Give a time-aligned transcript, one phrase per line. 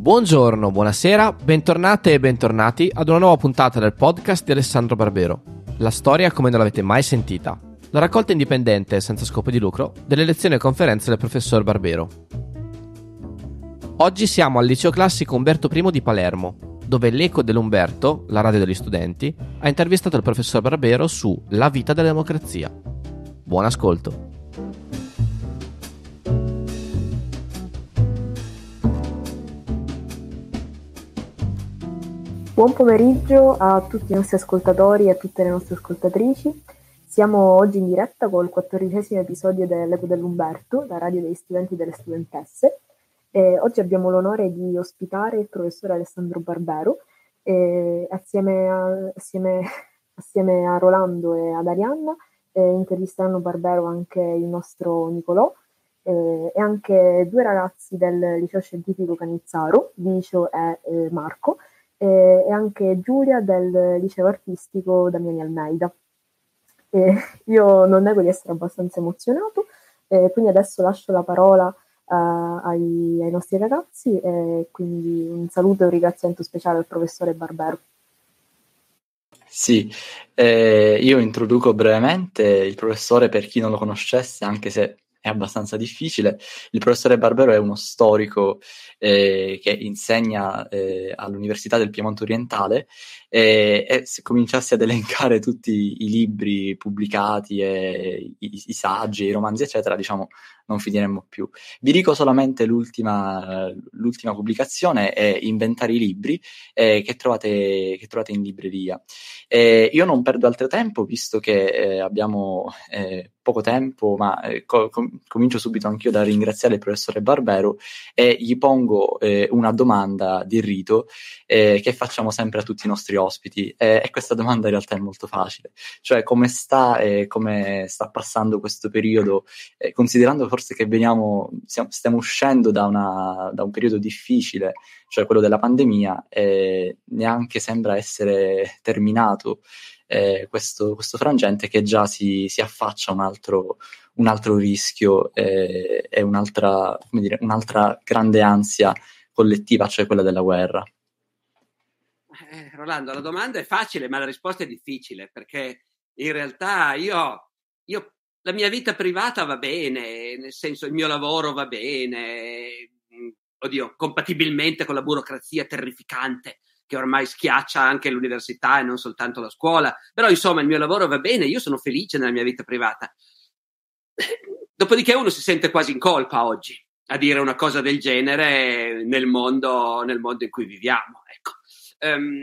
[0.00, 5.42] Buongiorno, buonasera, bentornate e bentornati ad una nuova puntata del podcast di Alessandro Barbero.
[5.76, 7.60] La storia come non l'avete mai sentita.
[7.90, 12.08] La raccolta indipendente, senza scopo di lucro, delle lezioni e conferenze del professor Barbero.
[13.98, 18.72] Oggi siamo al liceo classico Umberto I di Palermo, dove l'Eco dell'Umberto, la radio degli
[18.72, 22.72] studenti, ha intervistato il professor Barbero su La vita della democrazia.
[23.44, 24.29] Buon ascolto.
[32.60, 36.62] Buon pomeriggio a tutti i nostri ascoltatori e a tutte le nostre ascoltatrici.
[37.06, 41.92] Siamo oggi in diretta col quattordicesimo episodio dell'Eco dell'Umberto, la radio degli studenti e delle
[41.92, 42.80] studentesse.
[43.30, 46.98] E oggi abbiamo l'onore di ospitare il professore Alessandro Barbero
[47.42, 49.62] e assieme a, assieme,
[50.16, 52.14] assieme a Rolando e ad Arianna
[52.52, 55.50] eh, intervisteranno Barbero anche il nostro Nicolò
[56.02, 61.56] eh, e anche due ragazzi del liceo scientifico Canizzaro, Vicio e eh, Marco,
[62.00, 65.92] e, e anche Giulia del liceo artistico Damiani Almeida.
[66.88, 69.66] E io non nego di essere abbastanza emozionato,
[70.32, 75.84] quindi adesso lascio la parola uh, ai, ai, nostri ragazzi e quindi un saluto e
[75.84, 77.78] un ringraziamento speciale al professore Barbero.
[79.46, 79.92] Sì,
[80.34, 85.76] eh, io introduco brevemente il professore per chi non lo conoscesse, anche se è abbastanza
[85.76, 86.38] difficile.
[86.70, 88.60] Il professore Barbero è uno storico
[88.98, 92.88] eh, che insegna eh, all'Università del Piemonte Orientale
[93.28, 99.32] e, e, se cominciassi ad elencare tutti i libri pubblicati, e i, i saggi, i
[99.32, 100.28] romanzi, eccetera, diciamo
[100.70, 101.48] non finiremmo più.
[101.80, 106.40] Vi dico solamente l'ultima, l'ultima pubblicazione, è Inventare i libri,
[106.72, 109.02] eh, che, trovate, che, trovate, in libreria.
[109.48, 114.64] Eh, io non perdo altro tempo, visto che eh, abbiamo eh, poco tempo, ma eh,
[114.64, 117.76] co- com- comincio subito anch'io da ringraziare il professore Barbero
[118.14, 121.06] e gli pongo eh, una domanda di rito
[121.50, 123.74] che facciamo sempre a tutti i nostri ospiti.
[123.76, 126.96] e questa domanda in realtà è molto facile, cioè come sta,
[127.26, 129.44] come sta passando questo periodo,
[129.92, 134.74] considerando forse che veniamo, stiamo uscendo da, una, da, un periodo difficile,
[135.08, 139.62] cioè quello della pandemia, e neanche sembra essere terminato
[140.12, 143.78] eh, questo, questo, frangente che già si, si affaccia un altro,
[144.14, 148.92] un altro rischio e, e un'altra, un'altra grande ansia
[149.32, 150.82] collettiva, cioè quella della guerra.
[152.50, 155.84] Eh, Rolando, la domanda è facile, ma la risposta è difficile perché
[156.14, 157.50] in realtà io,
[157.84, 163.28] io la mia vita privata va bene, nel senso il mio lavoro va bene, mm,
[163.58, 166.58] oddio, compatibilmente con la burocrazia terrificante
[166.90, 171.06] che ormai schiaccia anche l'università e non soltanto la scuola, però insomma il mio lavoro
[171.06, 173.14] va bene, io sono felice nella mia vita privata.
[174.74, 179.26] Dopodiché uno si sente quasi in colpa oggi a dire una cosa del genere nel
[179.26, 181.22] mondo, nel mondo in cui viviamo.
[181.26, 181.52] Ecco.
[182.00, 182.42] Um,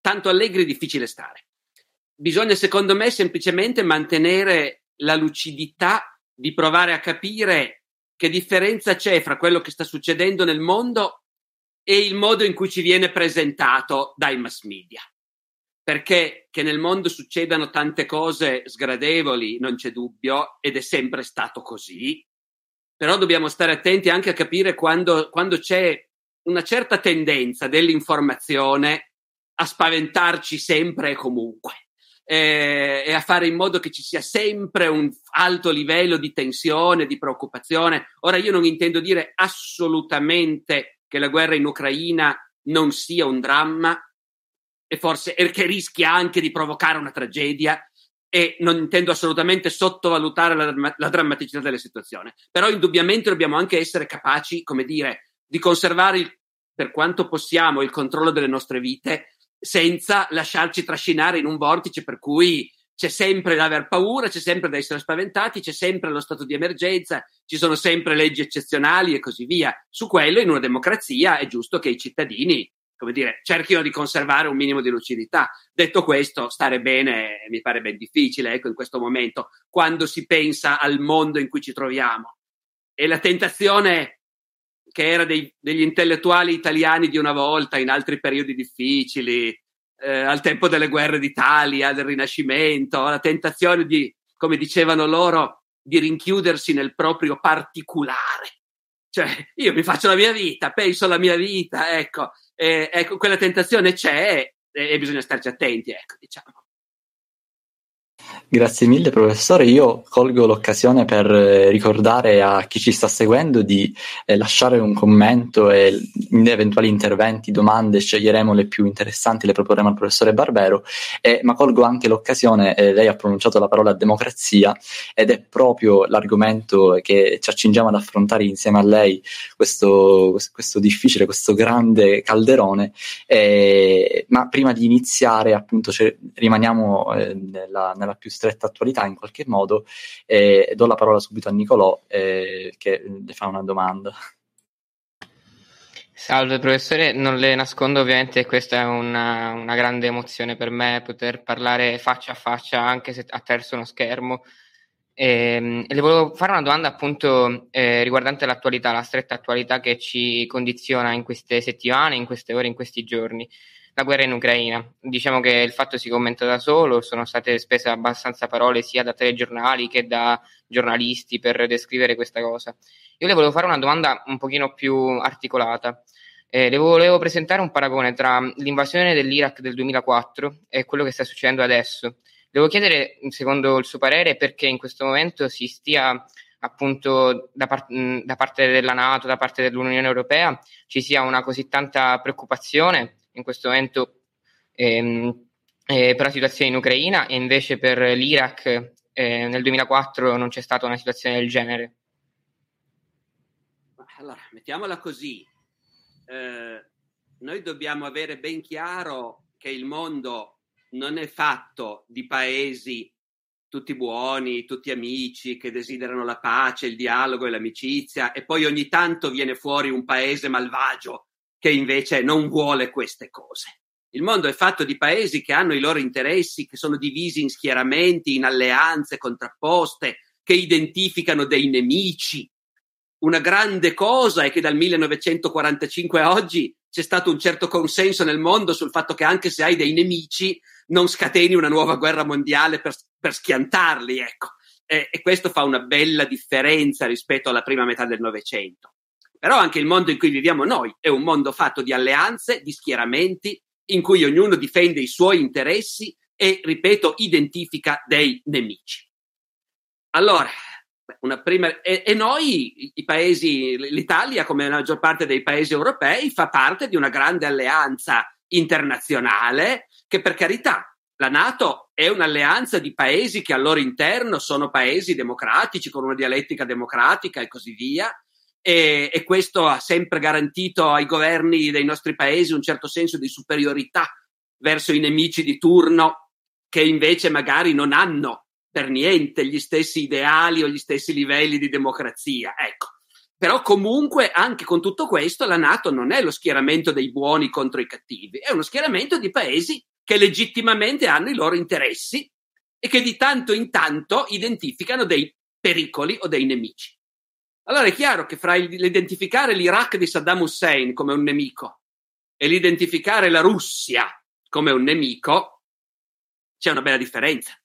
[0.00, 1.46] tanto allegri è difficile stare
[2.14, 7.84] bisogna secondo me semplicemente mantenere la lucidità di provare a capire
[8.16, 11.23] che differenza c'è fra quello che sta succedendo nel mondo
[11.84, 15.02] e il modo in cui ci viene presentato dai mass media.
[15.82, 21.60] Perché che nel mondo succedano tante cose sgradevoli, non c'è dubbio, ed è sempre stato
[21.60, 22.26] così.
[22.96, 25.94] Però dobbiamo stare attenti anche a capire quando, quando c'è
[26.44, 29.12] una certa tendenza dell'informazione
[29.56, 31.84] a spaventarci sempre e comunque
[32.24, 37.06] eh, e a fare in modo che ci sia sempre un alto livello di tensione,
[37.06, 38.06] di preoccupazione.
[38.20, 42.36] Ora io non intendo dire assolutamente che la guerra in Ucraina
[42.70, 43.96] non sia un dramma
[44.84, 47.80] e forse e che rischia anche di provocare una tragedia
[48.28, 52.34] e non intendo assolutamente sottovalutare la, la drammaticità della situazione.
[52.50, 56.36] Però indubbiamente dobbiamo anche essere capaci, come dire, di conservare il,
[56.74, 62.18] per quanto possiamo il controllo delle nostre vite senza lasciarci trascinare in un vortice per
[62.18, 66.44] cui c'è sempre da aver paura, c'è sempre da essere spaventati, c'è sempre lo stato
[66.44, 69.74] di emergenza, ci sono sempre leggi eccezionali e così via.
[69.90, 74.48] Su quello, in una democrazia, è giusto che i cittadini, come dire, cerchino di conservare
[74.48, 75.50] un minimo di lucidità.
[75.72, 80.78] Detto questo, stare bene mi pare ben difficile, ecco, in questo momento, quando si pensa
[80.78, 82.36] al mondo in cui ci troviamo.
[82.94, 84.20] E la tentazione
[84.94, 89.52] che era dei, degli intellettuali italiani di una volta, in altri periodi difficili,
[89.98, 95.98] eh, al tempo delle guerre d'Italia, del Rinascimento, la tentazione di, come dicevano loro, di
[95.98, 98.62] rinchiudersi nel proprio particolare.
[99.10, 103.36] Cioè, io mi faccio la mia vita, penso alla mia vita, ecco, e, ecco quella
[103.36, 106.63] tentazione c'è e, e bisogna starci attenti, ecco, diciamo.
[108.54, 113.92] Grazie mille professore, io colgo l'occasione per eh, ricordare a chi ci sta seguendo di
[114.24, 119.88] eh, lasciare un commento e in eventuali interventi, domande, sceglieremo le più interessanti, le proporremo
[119.88, 120.84] al professore Barbero,
[121.20, 124.72] eh, ma colgo anche l'occasione, eh, lei ha pronunciato la parola democrazia
[125.14, 129.20] ed è proprio l'argomento che ci accingiamo ad affrontare insieme a lei,
[129.56, 132.92] questo, questo difficile, questo grande calderone,
[133.26, 135.90] eh, ma prima di iniziare appunto
[136.34, 139.84] rimaniamo eh, nella, nella più stretta attualità in qualche modo
[140.26, 144.14] e do la parola subito a Nicolò eh, che le fa una domanda.
[146.16, 151.42] Salve professore, non le nascondo ovviamente questa è una, una, grande emozione per me poter
[151.42, 154.44] parlare faccia a faccia anche se attraverso uno schermo.
[155.12, 159.98] E, ehm, le volevo fare una domanda appunto eh, riguardante l'attualità, la stretta attualità che
[159.98, 163.48] ci condiziona in queste settimane, in queste ore, in questi giorni
[163.94, 164.84] la guerra in Ucraina.
[165.00, 169.12] Diciamo che il fatto si commenta da solo, sono state spese abbastanza parole sia da
[169.12, 172.74] telegiornali che da giornalisti per descrivere questa cosa.
[173.18, 176.02] Io le volevo fare una domanda un pochino più articolata.
[176.50, 181.24] Eh, le volevo presentare un paragone tra l'invasione dell'Iraq del 2004 e quello che sta
[181.24, 182.16] succedendo adesso.
[182.50, 186.24] Devo chiedere, secondo il suo parere, perché in questo momento si stia
[186.60, 191.68] appunto da, par- da parte della Nato, da parte dell'Unione Europea, ci sia una così
[191.68, 194.22] tanta preoccupazione in questo momento
[194.72, 195.48] ehm,
[195.86, 200.60] eh, per la situazione in Ucraina e invece per l'Iraq eh, nel 2004 non c'è
[200.60, 201.94] stata una situazione del genere.
[204.18, 205.46] Allora, mettiamola così.
[206.26, 206.84] Eh,
[207.38, 210.60] noi dobbiamo avere ben chiaro che il mondo
[210.90, 213.12] non è fatto di paesi
[213.68, 218.86] tutti buoni, tutti amici, che desiderano la pace, il dialogo e l'amicizia, e poi ogni
[218.88, 221.26] tanto viene fuori un paese malvagio
[221.64, 223.80] che invece non vuole queste cose.
[224.10, 227.48] Il mondo è fatto di paesi che hanno i loro interessi, che sono divisi in
[227.48, 232.46] schieramenti, in alleanze contrapposte, che identificano dei nemici.
[233.20, 238.38] Una grande cosa è che dal 1945 a oggi c'è stato un certo consenso nel
[238.38, 242.82] mondo sul fatto che anche se hai dei nemici non scateni una nuova guerra mondiale
[242.82, 244.48] per, per schiantarli, ecco.
[244.84, 248.93] E, e questo fa una bella differenza rispetto alla prima metà del Novecento.
[249.44, 252.72] Però anche il mondo in cui viviamo noi è un mondo fatto di alleanze, di
[252.72, 259.06] schieramenti, in cui ognuno difende i suoi interessi e, ripeto, identifica dei nemici.
[260.16, 260.48] Allora,
[261.42, 266.48] prima, e, e, noi, i paesi, l'Italia, come la maggior parte dei paesi europei, fa
[266.48, 273.42] parte di una grande alleanza internazionale che, per carità, la Nato è un'alleanza di paesi
[273.42, 278.10] che al loro interno sono paesi democratici, con una dialettica democratica e così via,
[278.66, 283.28] e, e, questo ha sempre garantito ai governi dei nostri paesi un certo senso di
[283.28, 284.08] superiorità
[284.56, 286.30] verso i nemici di turno
[286.70, 291.68] che invece magari non hanno per niente gli stessi ideali o gli stessi livelli di
[291.68, 292.54] democrazia.
[292.56, 292.86] Ecco.
[293.36, 297.82] Però comunque anche con tutto questo la Nato non è lo schieramento dei buoni contro
[297.82, 302.26] i cattivi, è uno schieramento di paesi che legittimamente hanno i loro interessi
[302.78, 305.30] e che di tanto in tanto identificano dei
[305.60, 306.96] pericoli o dei nemici.
[307.66, 311.80] Allora è chiaro che fra l'identificare l'Iraq di Saddam Hussein come un nemico
[312.36, 314.06] e l'identificare la Russia
[314.50, 315.62] come un nemico
[316.58, 317.58] c'è una bella differenza.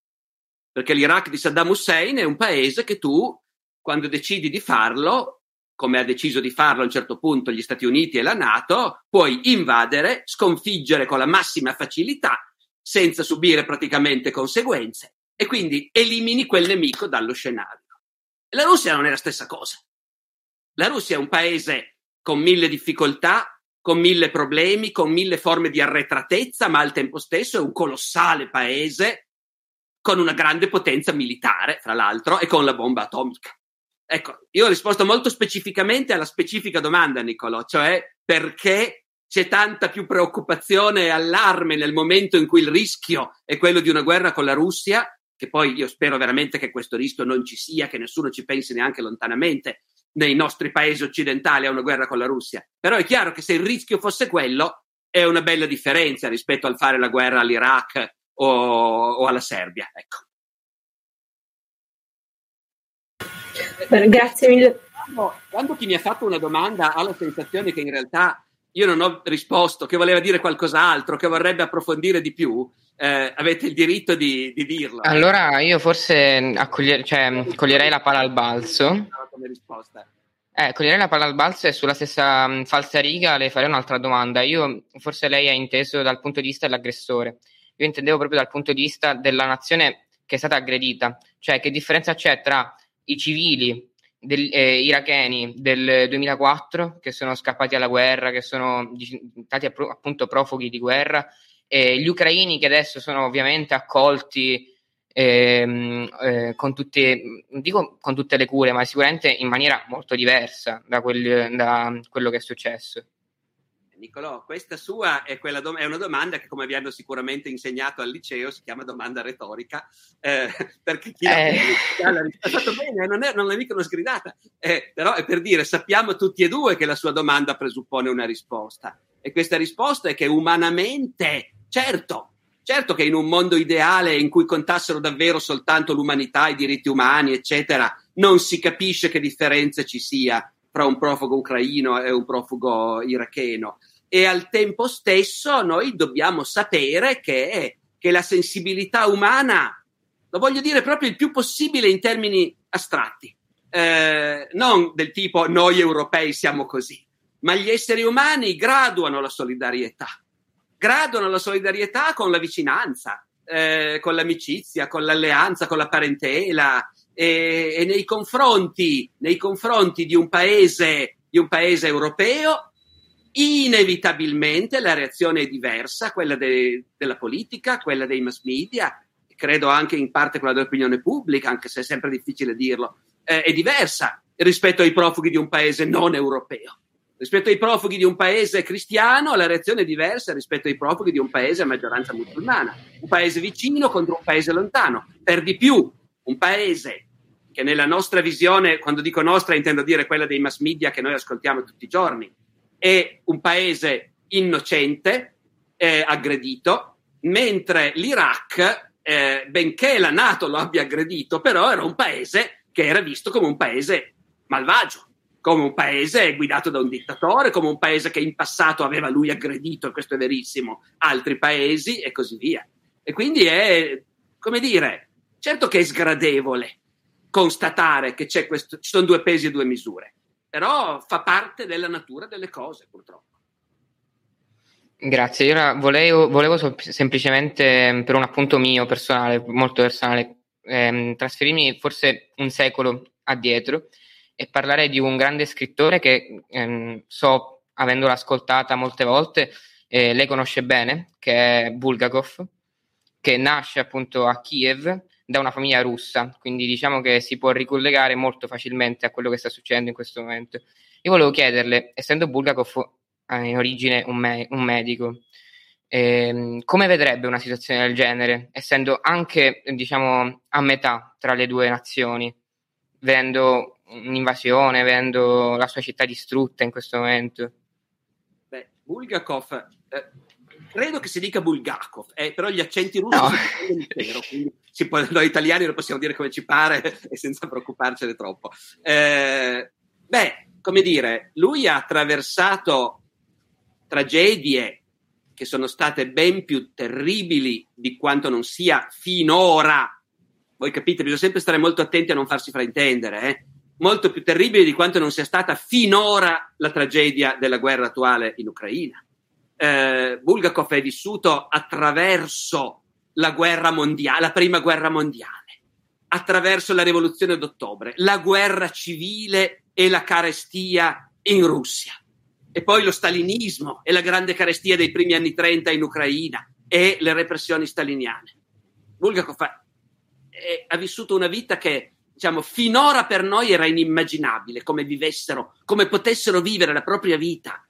[0.71, 3.37] Perché l'Iraq di Saddam Hussein è un paese che tu,
[3.81, 5.41] quando decidi di farlo,
[5.75, 9.03] come ha deciso di farlo a un certo punto gli Stati Uniti e la Nato,
[9.09, 12.39] puoi invadere, sconfiggere con la massima facilità,
[12.81, 18.01] senza subire praticamente conseguenze, e quindi elimini quel nemico dallo scenario.
[18.49, 19.77] La Russia non è la stessa cosa.
[20.79, 25.81] La Russia è un paese con mille difficoltà, con mille problemi, con mille forme di
[25.81, 29.27] arretratezza, ma al tempo stesso è un colossale paese
[29.99, 33.53] con una grande potenza militare, fra l'altro, e con la bomba atomica.
[34.05, 40.07] Ecco, io ho risposto molto specificamente alla specifica domanda, Niccolò, cioè perché c'è tanta più
[40.07, 44.45] preoccupazione e allarme nel momento in cui il rischio è quello di una guerra con
[44.45, 45.05] la Russia,
[45.35, 48.73] che poi io spero veramente che questo rischio non ci sia, che nessuno ci pensi
[48.73, 49.81] neanche lontanamente,
[50.13, 52.65] nei nostri paesi occidentali a una guerra con la Russia.
[52.79, 56.77] Però è chiaro che se il rischio fosse quello, è una bella differenza rispetto al
[56.77, 59.89] fare la guerra all'Iraq o, o alla Serbia.
[59.93, 60.17] Ecco.
[63.87, 64.79] Bene, grazie mille.
[65.49, 69.01] Quando chi mi ha fatto una domanda ha la sensazione che in realtà io non
[69.01, 74.13] ho risposto, che voleva dire qualcos'altro, che vorrebbe approfondire di più, eh, avete il diritto
[74.13, 74.99] di, di, dirlo.
[75.01, 79.07] Allora io forse accoglier- cioè, coglierei la palla al balzo.
[79.29, 80.07] Come risposta.
[80.51, 83.97] Eh, coglierei la palla al balzo e sulla stessa mh, falsa riga le farei un'altra
[83.97, 84.41] domanda.
[84.41, 87.37] Io, forse lei ha inteso dal punto di vista dell'aggressore.
[87.77, 91.17] Io intendevo proprio dal punto di vista della nazione che è stata aggredita.
[91.39, 97.75] Cioè, che differenza c'è tra i civili del, eh, iracheni del 2004 che sono scappati
[97.75, 98.91] alla guerra, che sono
[99.45, 101.25] stati appunto profughi di guerra,
[101.67, 104.75] e gli ucraini che adesso sono ovviamente accolti
[105.11, 110.83] ehm, eh, con, tutte, dico con tutte le cure, ma sicuramente in maniera molto diversa
[110.87, 113.03] da, quel, da quello che è successo.
[113.99, 118.09] Nicolò, questa sua è, do- è, una domanda che, come vi hanno sicuramente insegnato al
[118.09, 119.89] liceo, si chiama domanda retorica,
[120.21, 120.47] eh,
[120.81, 121.59] perché chi eh.
[122.01, 125.65] l'ha risposto bene, non è, non è mica una sgridata, eh, però è per dire,
[125.65, 130.15] sappiamo tutti e due che la sua domanda presuppone una risposta, e questa risposta è
[130.15, 132.35] che umanamente, certo,
[132.71, 137.33] certo che in un mondo ideale in cui contassero davvero soltanto l'umanità, i diritti umani,
[137.33, 143.01] eccetera, non si capisce che differenza ci sia fra un profugo ucraino e un profugo
[143.01, 143.79] iracheno.
[144.07, 149.83] E al tempo stesso noi dobbiamo sapere che, che la sensibilità umana,
[150.29, 153.35] lo voglio dire proprio il più possibile in termini astratti,
[153.71, 157.03] eh, non del tipo noi europei siamo così,
[157.39, 160.21] ma gli esseri umani graduano la solidarietà,
[160.79, 167.75] graduano la solidarietà con la vicinanza, eh, con l'amicizia, con l'alleanza, con la parentela e,
[167.77, 172.71] e nei, confronti, nei confronti di un paese, di un paese europeo
[173.33, 179.05] inevitabilmente la reazione è diversa, quella de- della politica, quella dei mass media,
[179.35, 183.53] credo anche in parte quella dell'opinione pubblica, anche se è sempre difficile dirlo, eh, è
[183.53, 186.79] diversa rispetto ai profughi di un paese non europeo.
[187.19, 191.19] Rispetto ai profughi di un paese cristiano, la reazione è diversa rispetto ai profughi di
[191.19, 192.73] un paese a maggioranza musulmana.
[193.01, 195.05] Un paese vicino contro un paese lontano.
[195.21, 195.91] Per di più,
[196.23, 197.07] un paese
[197.51, 201.11] che nella nostra visione, quando dico nostra intendo dire quella dei mass media che noi
[201.11, 202.33] ascoltiamo tutti i giorni,
[202.77, 205.39] è un paese innocente,
[205.75, 212.63] eh, aggredito, mentre l'Iraq, eh, benché la Nato lo abbia aggredito, però era un paese
[212.71, 214.13] che era visto come un paese
[214.47, 215.08] malvagio,
[215.41, 219.29] come un paese guidato da un dittatore, come un paese che in passato aveva lui
[219.29, 222.67] aggredito, questo è verissimo, altri paesi e così via.
[223.01, 224.01] E quindi è,
[224.37, 226.77] come dire, certo che è sgradevole
[227.29, 230.13] constatare che questo, ci sono due pesi e due misure
[230.49, 233.27] però fa parte della natura delle cose purtroppo.
[234.97, 241.77] Grazie, io ora volevo, volevo semplicemente per un appunto mio personale, molto personale, ehm, trasferirmi
[241.79, 243.87] forse un secolo addietro
[244.41, 249.51] e parlare di un grande scrittore che ehm, so, avendolo ascoltata molte volte,
[249.89, 252.47] eh, lei conosce bene, che è Bulgakov,
[253.19, 258.15] che nasce appunto a Kiev da una famiglia russa, quindi diciamo che si può ricollegare
[258.15, 260.61] molto facilmente a quello che sta succedendo in questo momento.
[261.01, 262.91] Io volevo chiederle, essendo Bulgakov
[263.41, 265.19] in origine un, me- un medico,
[265.89, 271.67] ehm, come vedrebbe una situazione del genere, essendo anche diciamo a metà tra le due
[271.67, 272.33] nazioni,
[272.99, 277.51] vedendo un'invasione, vedendo la sua città distrutta in questo momento?
[278.47, 280.11] Beh, Bulgakov eh,
[280.71, 283.29] credo che si dica Bulgakov, eh, però gli accenti russi no.
[283.29, 284.53] sono intero, quindi
[284.87, 288.51] può, noi italiani lo possiamo dire come ci pare e senza preoccuparcene troppo.
[288.81, 289.71] Eh,
[290.07, 293.01] beh, come dire, lui ha attraversato
[293.87, 294.83] tragedie
[295.33, 299.89] che sono state ben più terribili di quanto non sia finora.
[300.57, 303.45] Voi capite, bisogna sempre stare molto attenti a non farsi fraintendere, eh?
[303.79, 308.47] Molto più terribili di quanto non sia stata finora la tragedia della guerra attuale in
[308.47, 309.03] Ucraina
[309.61, 312.83] eh, Bulgakov è vissuto attraverso
[313.13, 315.63] la guerra mondiale, la prima guerra mondiale,
[316.07, 321.91] attraverso la rivoluzione d'ottobre, la guerra civile e la carestia in Russia,
[322.53, 326.97] e poi lo stalinismo e la grande carestia dei primi anni 30 in Ucraina e
[327.01, 328.37] le repressioni staliniane.
[328.97, 329.65] Bulgakov ha,
[330.29, 335.87] è, ha vissuto una vita che diciamo, finora per noi era inimmaginabile come vivessero, come
[335.87, 337.65] potessero vivere la propria vita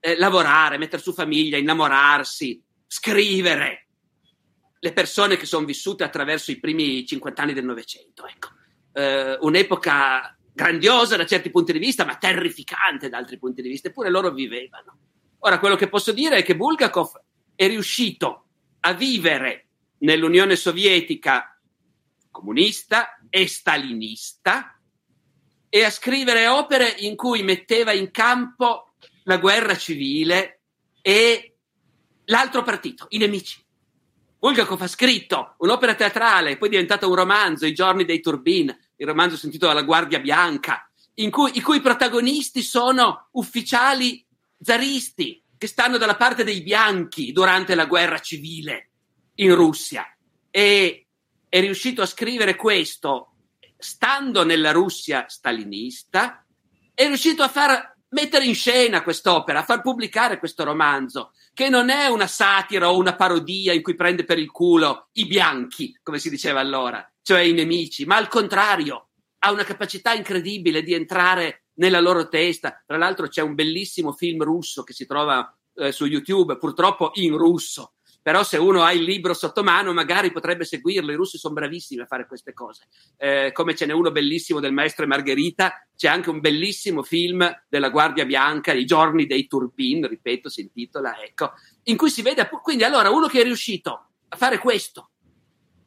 [0.00, 3.86] eh, lavorare, mettere su famiglia, innamorarsi, scrivere.
[4.78, 8.48] Le persone che sono vissute attraverso i primi 50 anni del Novecento, ecco.
[8.92, 13.88] Eh, un'epoca grandiosa da certi punti di vista, ma terrificante da altri punti di vista,
[13.88, 14.98] eppure loro vivevano.
[15.38, 17.18] Ora, quello che posso dire è che Bulgakov
[17.54, 18.48] è riuscito
[18.80, 19.68] a vivere
[20.00, 21.55] nell'Unione Sovietica
[22.36, 24.78] comunista e stalinista
[25.68, 30.60] e a scrivere opere in cui metteva in campo la guerra civile
[31.02, 31.56] e
[32.26, 33.64] l'altro partito, i nemici.
[34.38, 39.06] Bulgakov ha scritto un'opera teatrale, poi è diventata un romanzo, I giorni dei Turbin, il
[39.06, 44.24] romanzo sentito dalla Guardia Bianca, in cui, i cui protagonisti sono ufficiali
[44.60, 48.90] zaristi che stanno dalla parte dei bianchi durante la guerra civile
[49.36, 50.04] in Russia.
[50.50, 51.05] E
[51.48, 53.32] è riuscito a scrivere questo
[53.78, 56.44] stando nella Russia stalinista,
[56.94, 61.90] è riuscito a far mettere in scena quest'opera, a far pubblicare questo romanzo, che non
[61.90, 66.18] è una satira o una parodia in cui prende per il culo i bianchi, come
[66.18, 69.08] si diceva allora, cioè i nemici, ma al contrario,
[69.40, 72.82] ha una capacità incredibile di entrare nella loro testa.
[72.86, 77.36] Tra l'altro c'è un bellissimo film russo che si trova eh, su YouTube, purtroppo in
[77.36, 77.95] russo,
[78.26, 82.02] però se uno ha il libro sotto mano magari potrebbe seguirlo, i russi sono bravissimi
[82.02, 86.30] a fare queste cose, eh, come ce n'è uno bellissimo del maestro Margherita, c'è anche
[86.30, 91.52] un bellissimo film della Guardia Bianca, I giorni dei Turbin, ripeto, si intitola, ecco,
[91.84, 95.10] in cui si vede, quindi allora uno che è riuscito a fare questo,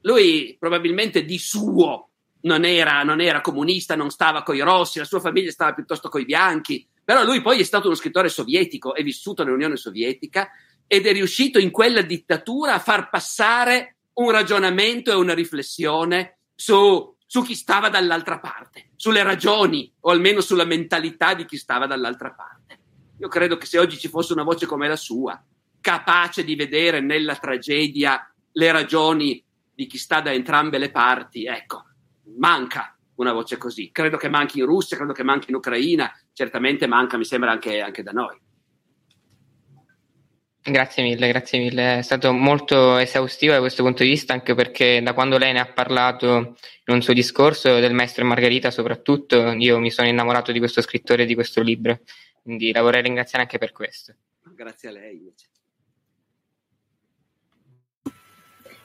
[0.03, 2.11] lui probabilmente di suo
[2.43, 6.23] non era, non era comunista, non stava coi rossi, la sua famiglia stava piuttosto coi
[6.23, 10.49] bianchi, però lui poi è stato uno scrittore sovietico, è vissuto nell'Unione Sovietica,
[10.91, 17.15] ed è riuscito in quella dittatura a far passare un ragionamento e una riflessione su,
[17.27, 22.31] su chi stava dall'altra parte, sulle ragioni o almeno sulla mentalità di chi stava dall'altra
[22.31, 22.79] parte.
[23.19, 25.39] Io credo che se oggi ci fosse una voce come la sua,
[25.79, 31.83] capace di vedere nella tragedia le ragioni di chi sta da entrambe le parti, ecco,
[32.37, 33.91] manca una voce così.
[33.91, 37.79] Credo che manchi in Russia, credo che manchi in Ucraina, certamente manca, mi sembra, anche,
[37.79, 38.35] anche da noi.
[40.61, 41.99] Grazie mille, grazie mille.
[41.99, 45.59] È stato molto esaustivo da questo punto di vista, anche perché da quando lei ne
[45.59, 50.59] ha parlato in un suo discorso del maestro Margherita, soprattutto, io mi sono innamorato di
[50.59, 52.01] questo scrittore e di questo libro.
[52.43, 54.13] Quindi la vorrei ringraziare anche per questo.
[54.55, 55.47] Grazie a lei invece.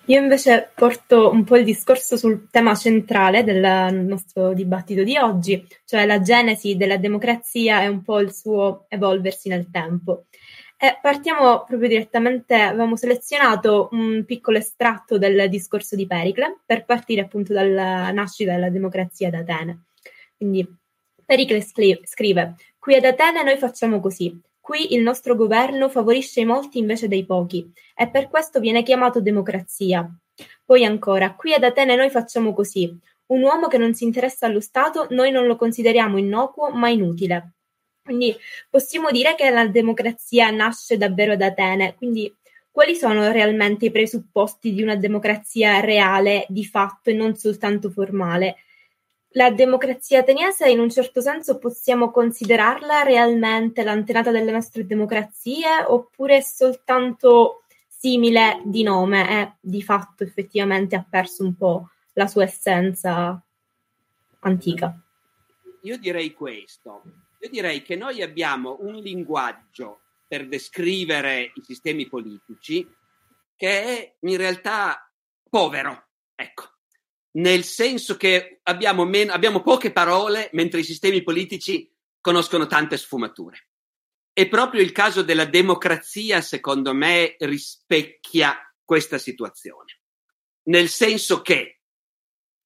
[0.07, 5.67] Io invece porto un po' il discorso sul tema centrale del nostro dibattito di oggi,
[5.87, 10.27] cioè la genesi della democrazia e un po' il suo evolversi nel tempo.
[10.85, 17.23] Eh, partiamo proprio direttamente, avevamo selezionato un piccolo estratto del discorso di Pericle per partire
[17.23, 19.85] appunto dalla nascita della democrazia ad Atene.
[20.37, 20.69] Quindi
[21.25, 26.81] Pericle scrive, qui ad Atene noi facciamo così, qui il nostro governo favorisce i molti
[26.81, 30.07] invece dei pochi e per questo viene chiamato democrazia.
[30.67, 32.95] Poi ancora, qui ad Atene noi facciamo così,
[33.29, 37.54] un uomo che non si interessa allo Stato noi non lo consideriamo innocuo ma inutile.
[38.05, 38.37] Quindi
[38.69, 41.95] possiamo dire che la democrazia nasce davvero da Atene.
[41.95, 42.33] Quindi
[42.71, 48.57] quali sono realmente i presupposti di una democrazia reale, di fatto e non soltanto formale?
[49.37, 56.43] La democrazia ateniese in un certo senso possiamo considerarla realmente l'antenata delle nostre democrazie oppure
[56.43, 63.43] soltanto simile di nome e di fatto effettivamente ha perso un po' la sua essenza
[64.41, 64.95] antica?
[65.83, 72.89] Io direi questo io direi che noi abbiamo un linguaggio per descrivere i sistemi politici
[73.55, 75.13] che è in realtà
[75.51, 76.71] povero, ecco,
[77.33, 83.69] nel senso che abbiamo, men- abbiamo poche parole mentre i sistemi politici conoscono tante sfumature.
[84.33, 90.01] E proprio il caso della democrazia, secondo me, rispecchia questa situazione.
[90.65, 91.81] Nel senso che,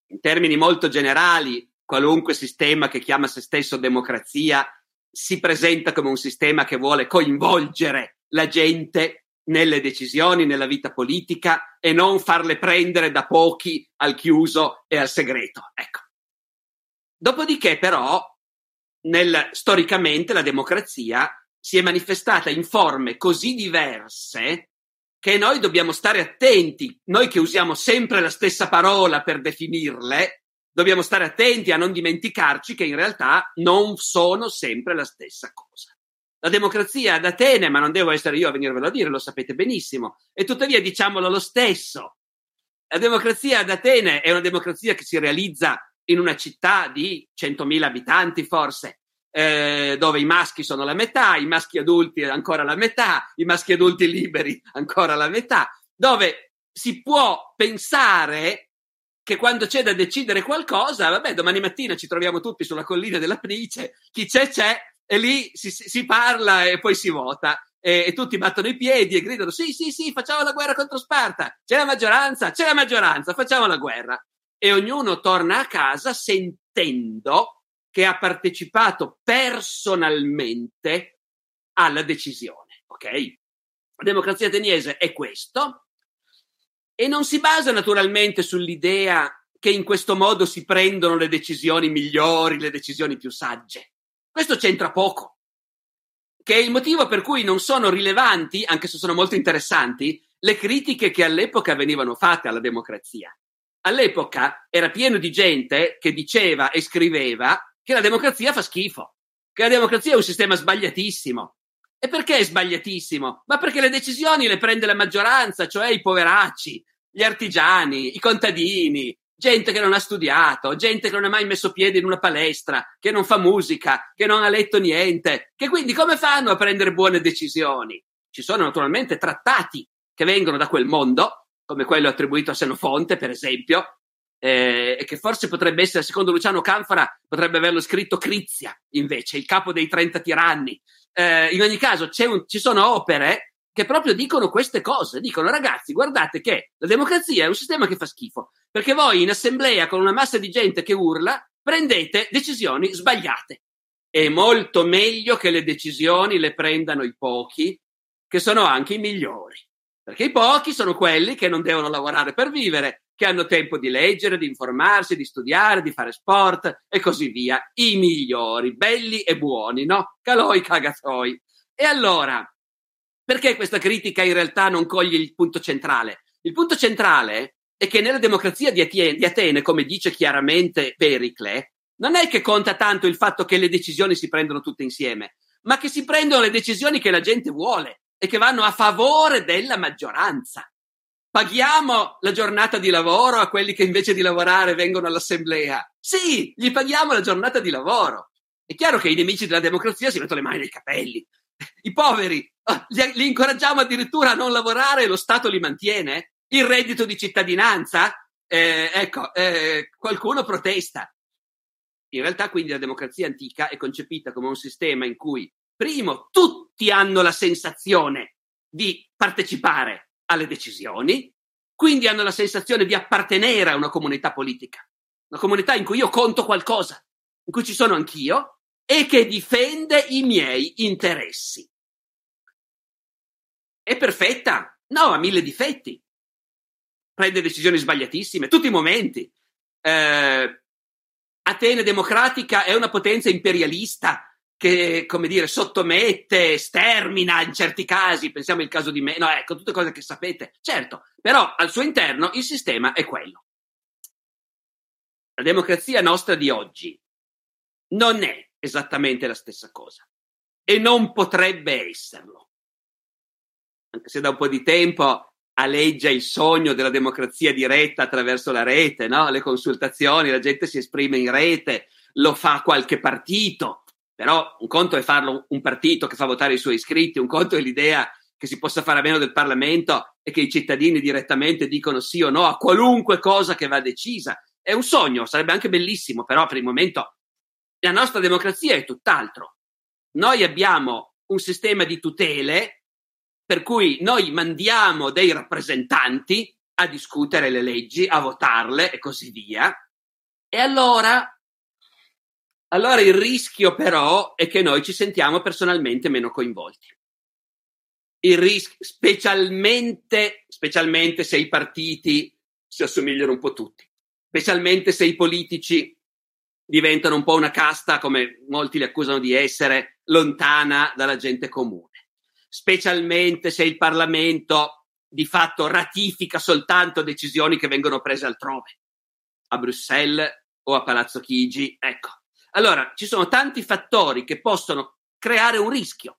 [0.06, 4.68] in termini molto generali, qualunque sistema che chiama se stesso democrazia
[5.10, 11.78] si presenta come un sistema che vuole coinvolgere la gente nelle decisioni, nella vita politica
[11.80, 15.70] e non farle prendere da pochi al chiuso e al segreto.
[15.72, 16.00] Ecco.
[17.16, 18.22] Dopodiché, però,
[19.06, 24.72] nel, storicamente la democrazia si è manifestata in forme così diverse
[25.18, 30.37] che noi dobbiamo stare attenti, noi che usiamo sempre la stessa parola per definirle,
[30.78, 35.92] dobbiamo stare attenti a non dimenticarci che in realtà non sono sempre la stessa cosa.
[36.38, 39.56] La democrazia ad Atene, ma non devo essere io a venirvelo a dire, lo sapete
[39.56, 42.18] benissimo, e tuttavia diciamolo lo stesso.
[42.86, 47.82] La democrazia ad Atene è una democrazia che si realizza in una città di 100.000
[47.82, 49.00] abitanti, forse,
[49.32, 53.72] eh, dove i maschi sono la metà, i maschi adulti ancora la metà, i maschi
[53.72, 58.67] adulti liberi ancora la metà, dove si può pensare
[59.28, 63.36] che quando c'è da decidere qualcosa, vabbè, domani mattina ci troviamo tutti sulla collina della
[63.36, 67.62] Price, chi c'è c'è, e lì si, si parla e poi si vota.
[67.78, 70.96] E, e, tutti battono i piedi e gridano: Sì, sì, sì, facciamo la guerra contro
[70.96, 71.54] Sparta.
[71.62, 74.18] C'è la maggioranza, c'è la maggioranza, facciamo la guerra.
[74.56, 81.18] E ognuno torna a casa sentendo che ha partecipato personalmente
[81.74, 82.82] alla decisione.
[82.86, 83.04] Ok?
[83.96, 85.87] La democrazia ateniese è questo,
[87.00, 92.58] e non si basa naturalmente sull'idea che in questo modo si prendono le decisioni migliori,
[92.58, 93.92] le decisioni più sagge.
[94.28, 95.38] Questo c'entra poco,
[96.42, 100.56] che è il motivo per cui non sono rilevanti, anche se sono molto interessanti, le
[100.56, 103.32] critiche che all'epoca venivano fatte alla democrazia.
[103.82, 109.14] all'epoca era pieno di gente che diceva e scriveva che la democrazia fa schifo,
[109.52, 111.57] che la democrazia è un sistema sbagliatissimo.
[111.98, 113.42] E perché è sbagliatissimo?
[113.46, 119.16] Ma perché le decisioni le prende la maggioranza, cioè i poveracci, gli artigiani, i contadini,
[119.34, 122.84] gente che non ha studiato, gente che non ha mai messo piede in una palestra,
[123.00, 126.92] che non fa musica, che non ha letto niente, che quindi come fanno a prendere
[126.92, 128.02] buone decisioni?
[128.30, 133.30] Ci sono naturalmente trattati che vengono da quel mondo, come quello attribuito a Senofonte, per
[133.30, 133.97] esempio,
[134.38, 139.44] eh, e che forse potrebbe essere, secondo Luciano Canfora, potrebbe averlo scritto Crizia, invece, il
[139.44, 140.80] capo dei 30 tiranni.
[141.12, 145.20] Eh, in ogni caso, un, ci sono opere che proprio dicono queste cose.
[145.20, 149.30] Dicono, ragazzi, guardate che la democrazia è un sistema che fa schifo, perché voi in
[149.30, 153.62] assemblea con una massa di gente che urla prendete decisioni sbagliate.
[154.10, 157.78] È molto meglio che le decisioni le prendano i pochi,
[158.26, 159.56] che sono anche i migliori.
[160.02, 163.88] Perché i pochi sono quelli che non devono lavorare per vivere, che hanno tempo di
[163.88, 167.60] leggere, di informarsi, di studiare, di fare sport e così via.
[167.74, 170.18] I migliori, belli e buoni, no?
[170.22, 171.36] Caloi cagazzoi.
[171.74, 172.48] E allora,
[173.24, 176.22] perché questa critica in realtà non coglie il punto centrale?
[176.42, 178.82] Il punto centrale è che nella democrazia di
[179.24, 184.14] Atene, come dice chiaramente Pericle, non è che conta tanto il fatto che le decisioni
[184.14, 188.28] si prendono tutte insieme, ma che si prendono le decisioni che la gente vuole e
[188.28, 190.70] che vanno a favore della maggioranza.
[191.30, 195.86] Paghiamo la giornata di lavoro a quelli che invece di lavorare vengono all'assemblea.
[195.98, 198.30] Sì, gli paghiamo la giornata di lavoro.
[198.64, 201.26] È chiaro che i nemici della democrazia si mettono le mani nei capelli
[201.82, 206.32] i poveri ah, li, incoraggiamo addirittura a non lavorare e lo Stato li mantiene?
[206.48, 208.14] Il reddito di cittadinanza?
[208.46, 211.12] Eh, ecco, eh, qualcuno protesta.
[212.10, 216.90] In realtà, quindi, la democrazia antica è concepita come un sistema in cui, primo, tutti
[216.90, 218.36] hanno la sensazione
[218.66, 221.32] di partecipare alle decisioni,
[221.74, 224.86] quindi hanno la sensazione di appartenere a una comunità politica,
[225.28, 227.04] una comunità in cui io conto qualcosa,
[227.44, 231.68] in cui ci sono anch'io, e che difende i miei interessi.
[233.82, 234.78] È perfetta?
[234.88, 236.02] No, ha mille difetti.
[237.14, 239.30] Prende decisioni sbagliatissime, tutti i momenti.
[239.80, 240.62] Eh,
[241.48, 244.27] Atene democratica è una potenza imperialista
[244.58, 249.54] che, come dire, sottomette, stermina in certi casi, pensiamo al caso di me, no, ecco,
[249.54, 250.52] tutte cose che sapete.
[250.60, 253.44] Certo, però al suo interno il sistema è quello.
[255.34, 257.00] La democrazia nostra di oggi
[257.94, 260.06] non è esattamente la stessa cosa
[260.64, 262.50] e non potrebbe esserlo.
[263.90, 268.64] Anche se da un po' di tempo aleggia il sogno della democrazia diretta attraverso la
[268.64, 269.30] rete, no?
[269.30, 273.84] le consultazioni, la gente si esprime in rete, lo fa qualche partito,
[274.18, 277.54] però un conto è farlo un partito che fa votare i suoi iscritti, un conto
[277.54, 281.68] è l'idea che si possa fare a meno del Parlamento e che i cittadini direttamente
[281.68, 284.42] dicono sì o no a qualunque cosa che va decisa.
[284.60, 287.18] È un sogno, sarebbe anche bellissimo, però per il momento
[287.78, 289.58] la nostra democrazia è tutt'altro.
[290.16, 292.86] Noi abbiamo un sistema di tutele
[293.46, 299.72] per cui noi mandiamo dei rappresentanti a discutere le leggi, a votarle e così via.
[300.48, 301.37] E allora,
[302.68, 306.96] allora il rischio però è che noi ci sentiamo personalmente meno coinvolti.
[308.20, 313.88] Il rischio, specialmente, specialmente se i partiti si assomigliano un po' tutti,
[314.26, 315.96] specialmente se i politici
[316.64, 322.08] diventano un po' una casta, come molti li accusano di essere, lontana dalla gente comune.
[322.48, 328.78] Specialmente se il Parlamento di fatto ratifica soltanto decisioni che vengono prese altrove,
[329.48, 330.30] a Bruxelles
[330.64, 331.76] o a Palazzo Chigi.
[331.78, 332.17] Ecco.
[332.58, 336.18] Allora, ci sono tanti fattori che possono creare un rischio.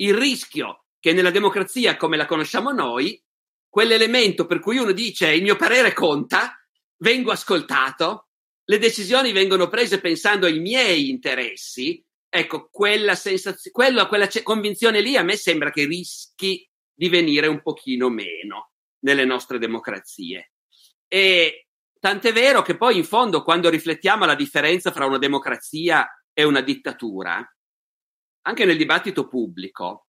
[0.00, 3.22] Il rischio che nella democrazia come la conosciamo noi,
[3.68, 6.60] quell'elemento per cui uno dice il mio parere conta,
[6.96, 8.30] vengo ascoltato,
[8.64, 15.16] le decisioni vengono prese pensando ai miei interessi, ecco, quella sensazione, quella, quella convinzione lì
[15.16, 18.72] a me sembra che rischi di venire un pochino meno
[19.04, 20.54] nelle nostre democrazie.
[21.06, 21.67] E
[21.98, 26.60] tant'è vero che poi in fondo quando riflettiamo alla differenza fra una democrazia e una
[26.60, 27.44] dittatura,
[28.42, 30.06] anche nel dibattito pubblico,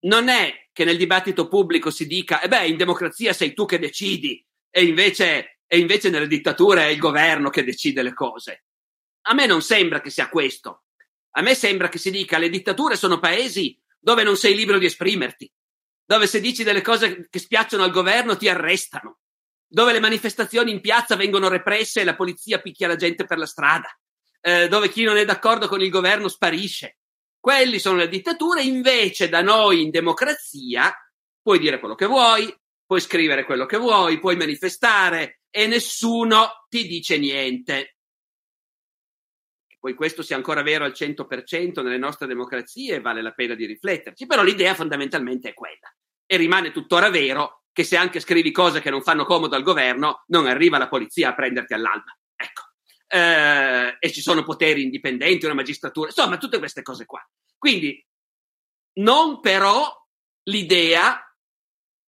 [0.00, 3.64] non è che nel dibattito pubblico si dica, e eh beh, in democrazia sei tu
[3.64, 8.64] che decidi, e invece e invece nelle dittature è il governo che decide le cose.
[9.22, 10.84] A me non sembra che sia questo.
[11.32, 14.86] A me sembra che si dica le dittature sono paesi dove non sei libero di
[14.86, 15.50] esprimerti,
[16.04, 19.18] dove se dici delle cose che spiacciono al governo ti arrestano,
[19.68, 23.46] dove le manifestazioni in piazza vengono represse e la polizia picchia la gente per la
[23.46, 23.88] strada,
[24.40, 26.98] eh, dove chi non è d'accordo con il governo sparisce.
[27.38, 30.94] Quelli sono le dittature, invece da noi in democrazia
[31.40, 32.52] puoi dire quello che vuoi,
[32.84, 37.96] puoi scrivere quello che vuoi, puoi manifestare e nessuno ti dice niente.
[39.78, 44.26] Poi questo sia ancora vero al 100% nelle nostre democrazie, vale la pena di rifletterci,
[44.26, 45.94] però l'idea fondamentalmente è quella.
[46.26, 50.24] E rimane tuttora vero che se anche scrivi cose che non fanno comodo al governo,
[50.28, 52.16] non arriva la polizia a prenderti all'alba.
[52.34, 52.62] Ecco.
[53.06, 57.22] Eh, e ci sono poteri indipendenti, una magistratura, insomma, tutte queste cose qua.
[57.58, 58.02] Quindi,
[59.00, 59.94] non però
[60.44, 61.22] l'idea,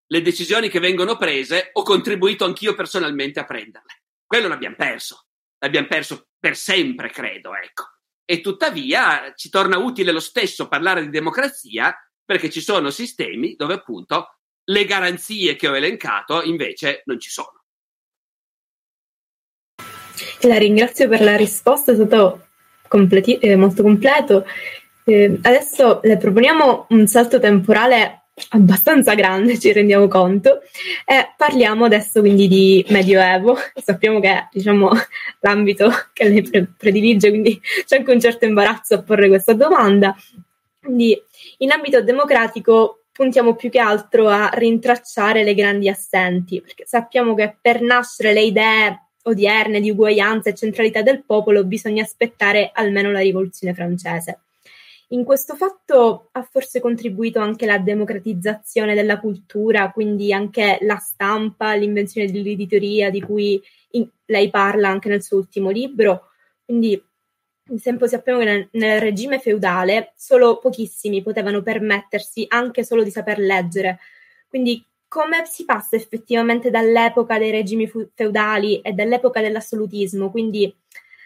[0.07, 4.05] le decisioni che vengono prese, ho contribuito anch'io personalmente a prenderle.
[4.25, 5.27] Quello l'abbiamo perso.
[5.59, 7.85] L'abbiamo perso per sempre, credo, ecco.
[8.25, 13.75] E tuttavia ci torna utile lo stesso parlare di democrazia perché ci sono sistemi dove
[13.75, 14.38] appunto
[14.69, 17.63] le garanzie che ho elencato invece non ci sono.
[20.43, 22.49] La ringrazio per la risposta, è stato
[22.87, 24.47] completi- eh, molto completo.
[25.05, 30.61] Eh, adesso le proponiamo un salto temporale abbastanza grande, ci rendiamo conto,
[31.05, 33.57] e parliamo adesso quindi di Medioevo.
[33.75, 34.91] Sappiamo che è diciamo,
[35.41, 40.15] l'ambito che lei pre- predilige, quindi c'è anche un certo imbarazzo a porre questa domanda.
[40.81, 41.21] Quindi
[41.59, 47.57] in ambito democratico puntiamo più che altro a rintracciare le grandi assenti, perché sappiamo che
[47.61, 53.19] per nascere le idee odierne di uguaglianza e centralità del popolo bisogna aspettare almeno la
[53.19, 54.43] rivoluzione francese.
[55.09, 61.75] In questo fatto ha forse contribuito anche la democratizzazione della cultura, quindi anche la stampa,
[61.75, 63.61] l'invenzione dell'editoria di cui
[63.93, 66.29] in, lei parla anche nel suo ultimo libro.
[66.65, 67.03] Quindi,
[67.77, 73.39] esempio, sappiamo che nel, nel regime feudale solo pochissimi potevano permettersi anche solo di saper
[73.39, 73.99] leggere.
[74.49, 80.75] Quindi come si passa effettivamente dall'epoca dei regimi feudali e dall'epoca dell'assolutismo, quindi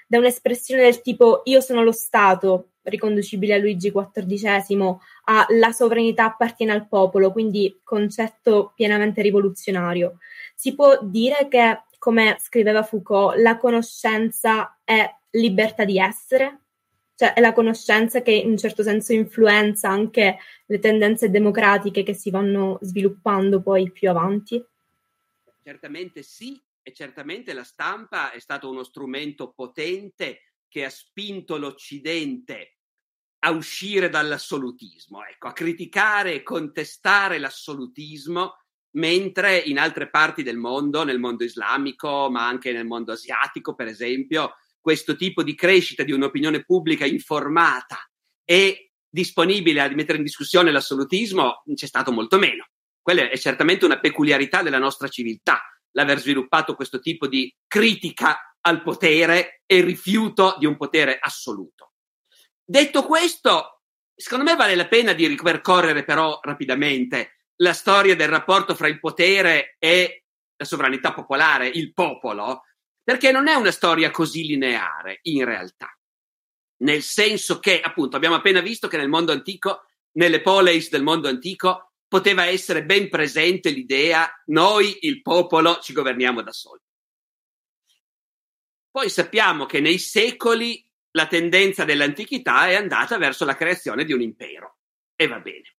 [0.06, 6.26] da un'espressione del tipo io sono lo Stato, riconducibile a Luigi XIV, a la sovranità
[6.26, 10.18] appartiene al popolo, quindi concetto pienamente rivoluzionario.
[10.54, 16.60] Si può dire che, come scriveva Foucault, la conoscenza è libertà di essere?
[17.14, 22.14] Cioè è la conoscenza che in un certo senso influenza anche le tendenze democratiche che
[22.14, 24.64] si vanno sviluppando poi più avanti?
[25.62, 32.78] Certamente sì, e certamente la stampa è stato uno strumento potente che ha spinto l'Occidente
[33.44, 38.56] a uscire dall'assolutismo, ecco, a criticare e contestare l'assolutismo,
[38.92, 43.88] mentre in altre parti del mondo, nel mondo islamico, ma anche nel mondo asiatico, per
[43.88, 47.98] esempio, questo tipo di crescita di un'opinione pubblica informata
[48.44, 52.66] e disponibile a mettere in discussione l'assolutismo c'è stato molto meno.
[53.00, 58.82] Quella è certamente una peculiarità della nostra civiltà, l'aver sviluppato questo tipo di critica al
[58.82, 61.92] potere e rifiuto di un potere assoluto.
[62.64, 63.82] Detto questo,
[64.14, 68.98] secondo me vale la pena di ripercorrere però rapidamente la storia del rapporto fra il
[68.98, 70.24] potere e
[70.56, 72.62] la sovranità popolare, il popolo,
[73.02, 75.96] perché non è una storia così lineare in realtà,
[76.78, 81.28] nel senso che appunto abbiamo appena visto che nel mondo antico, nelle poleis del mondo
[81.28, 86.82] antico, poteva essere ben presente l'idea noi, il popolo, ci governiamo da soli.
[88.90, 94.20] Poi sappiamo che nei secoli la tendenza dell'antichità è andata verso la creazione di un
[94.20, 94.76] impero.
[95.16, 95.76] E va bene.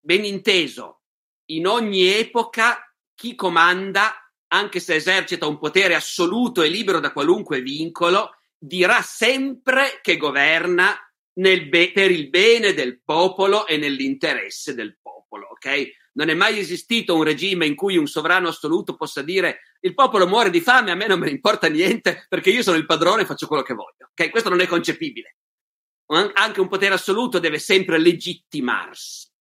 [0.00, 1.02] Ben inteso,
[1.50, 4.21] in ogni epoca chi comanda
[4.52, 10.96] anche se esercita un potere assoluto e libero da qualunque vincolo, dirà sempre che governa
[11.32, 16.00] be- per il bene del popolo e nell'interesse del popolo, ok?
[16.14, 20.26] Non è mai esistito un regime in cui un sovrano assoluto possa dire il popolo
[20.26, 23.22] muore di fame, a me non me ne importa niente perché io sono il padrone
[23.22, 24.30] e faccio quello che voglio, ok?
[24.30, 25.36] Questo non è concepibile.
[26.34, 29.31] Anche un potere assoluto deve sempre legittimarsi.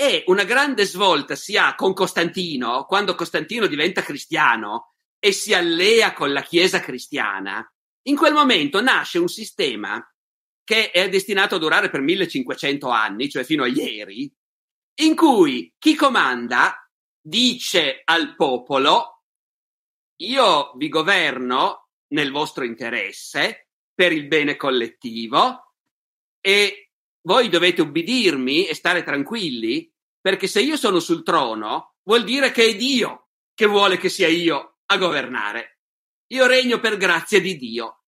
[0.00, 6.12] E una grande svolta si ha con Costantino, quando Costantino diventa cristiano e si allea
[6.12, 7.68] con la Chiesa cristiana.
[8.02, 10.00] In quel momento nasce un sistema
[10.62, 14.32] che è destinato a durare per 1500 anni, cioè fino a ieri,
[15.00, 16.88] in cui chi comanda
[17.20, 19.24] dice al popolo
[20.20, 25.74] io vi governo nel vostro interesse per il bene collettivo
[26.40, 26.87] e
[27.22, 32.64] voi dovete ubbidirmi e stare tranquilli, perché se io sono sul trono, vuol dire che
[32.64, 35.80] è Dio che vuole che sia io a governare.
[36.28, 38.04] Io regno per grazia di Dio.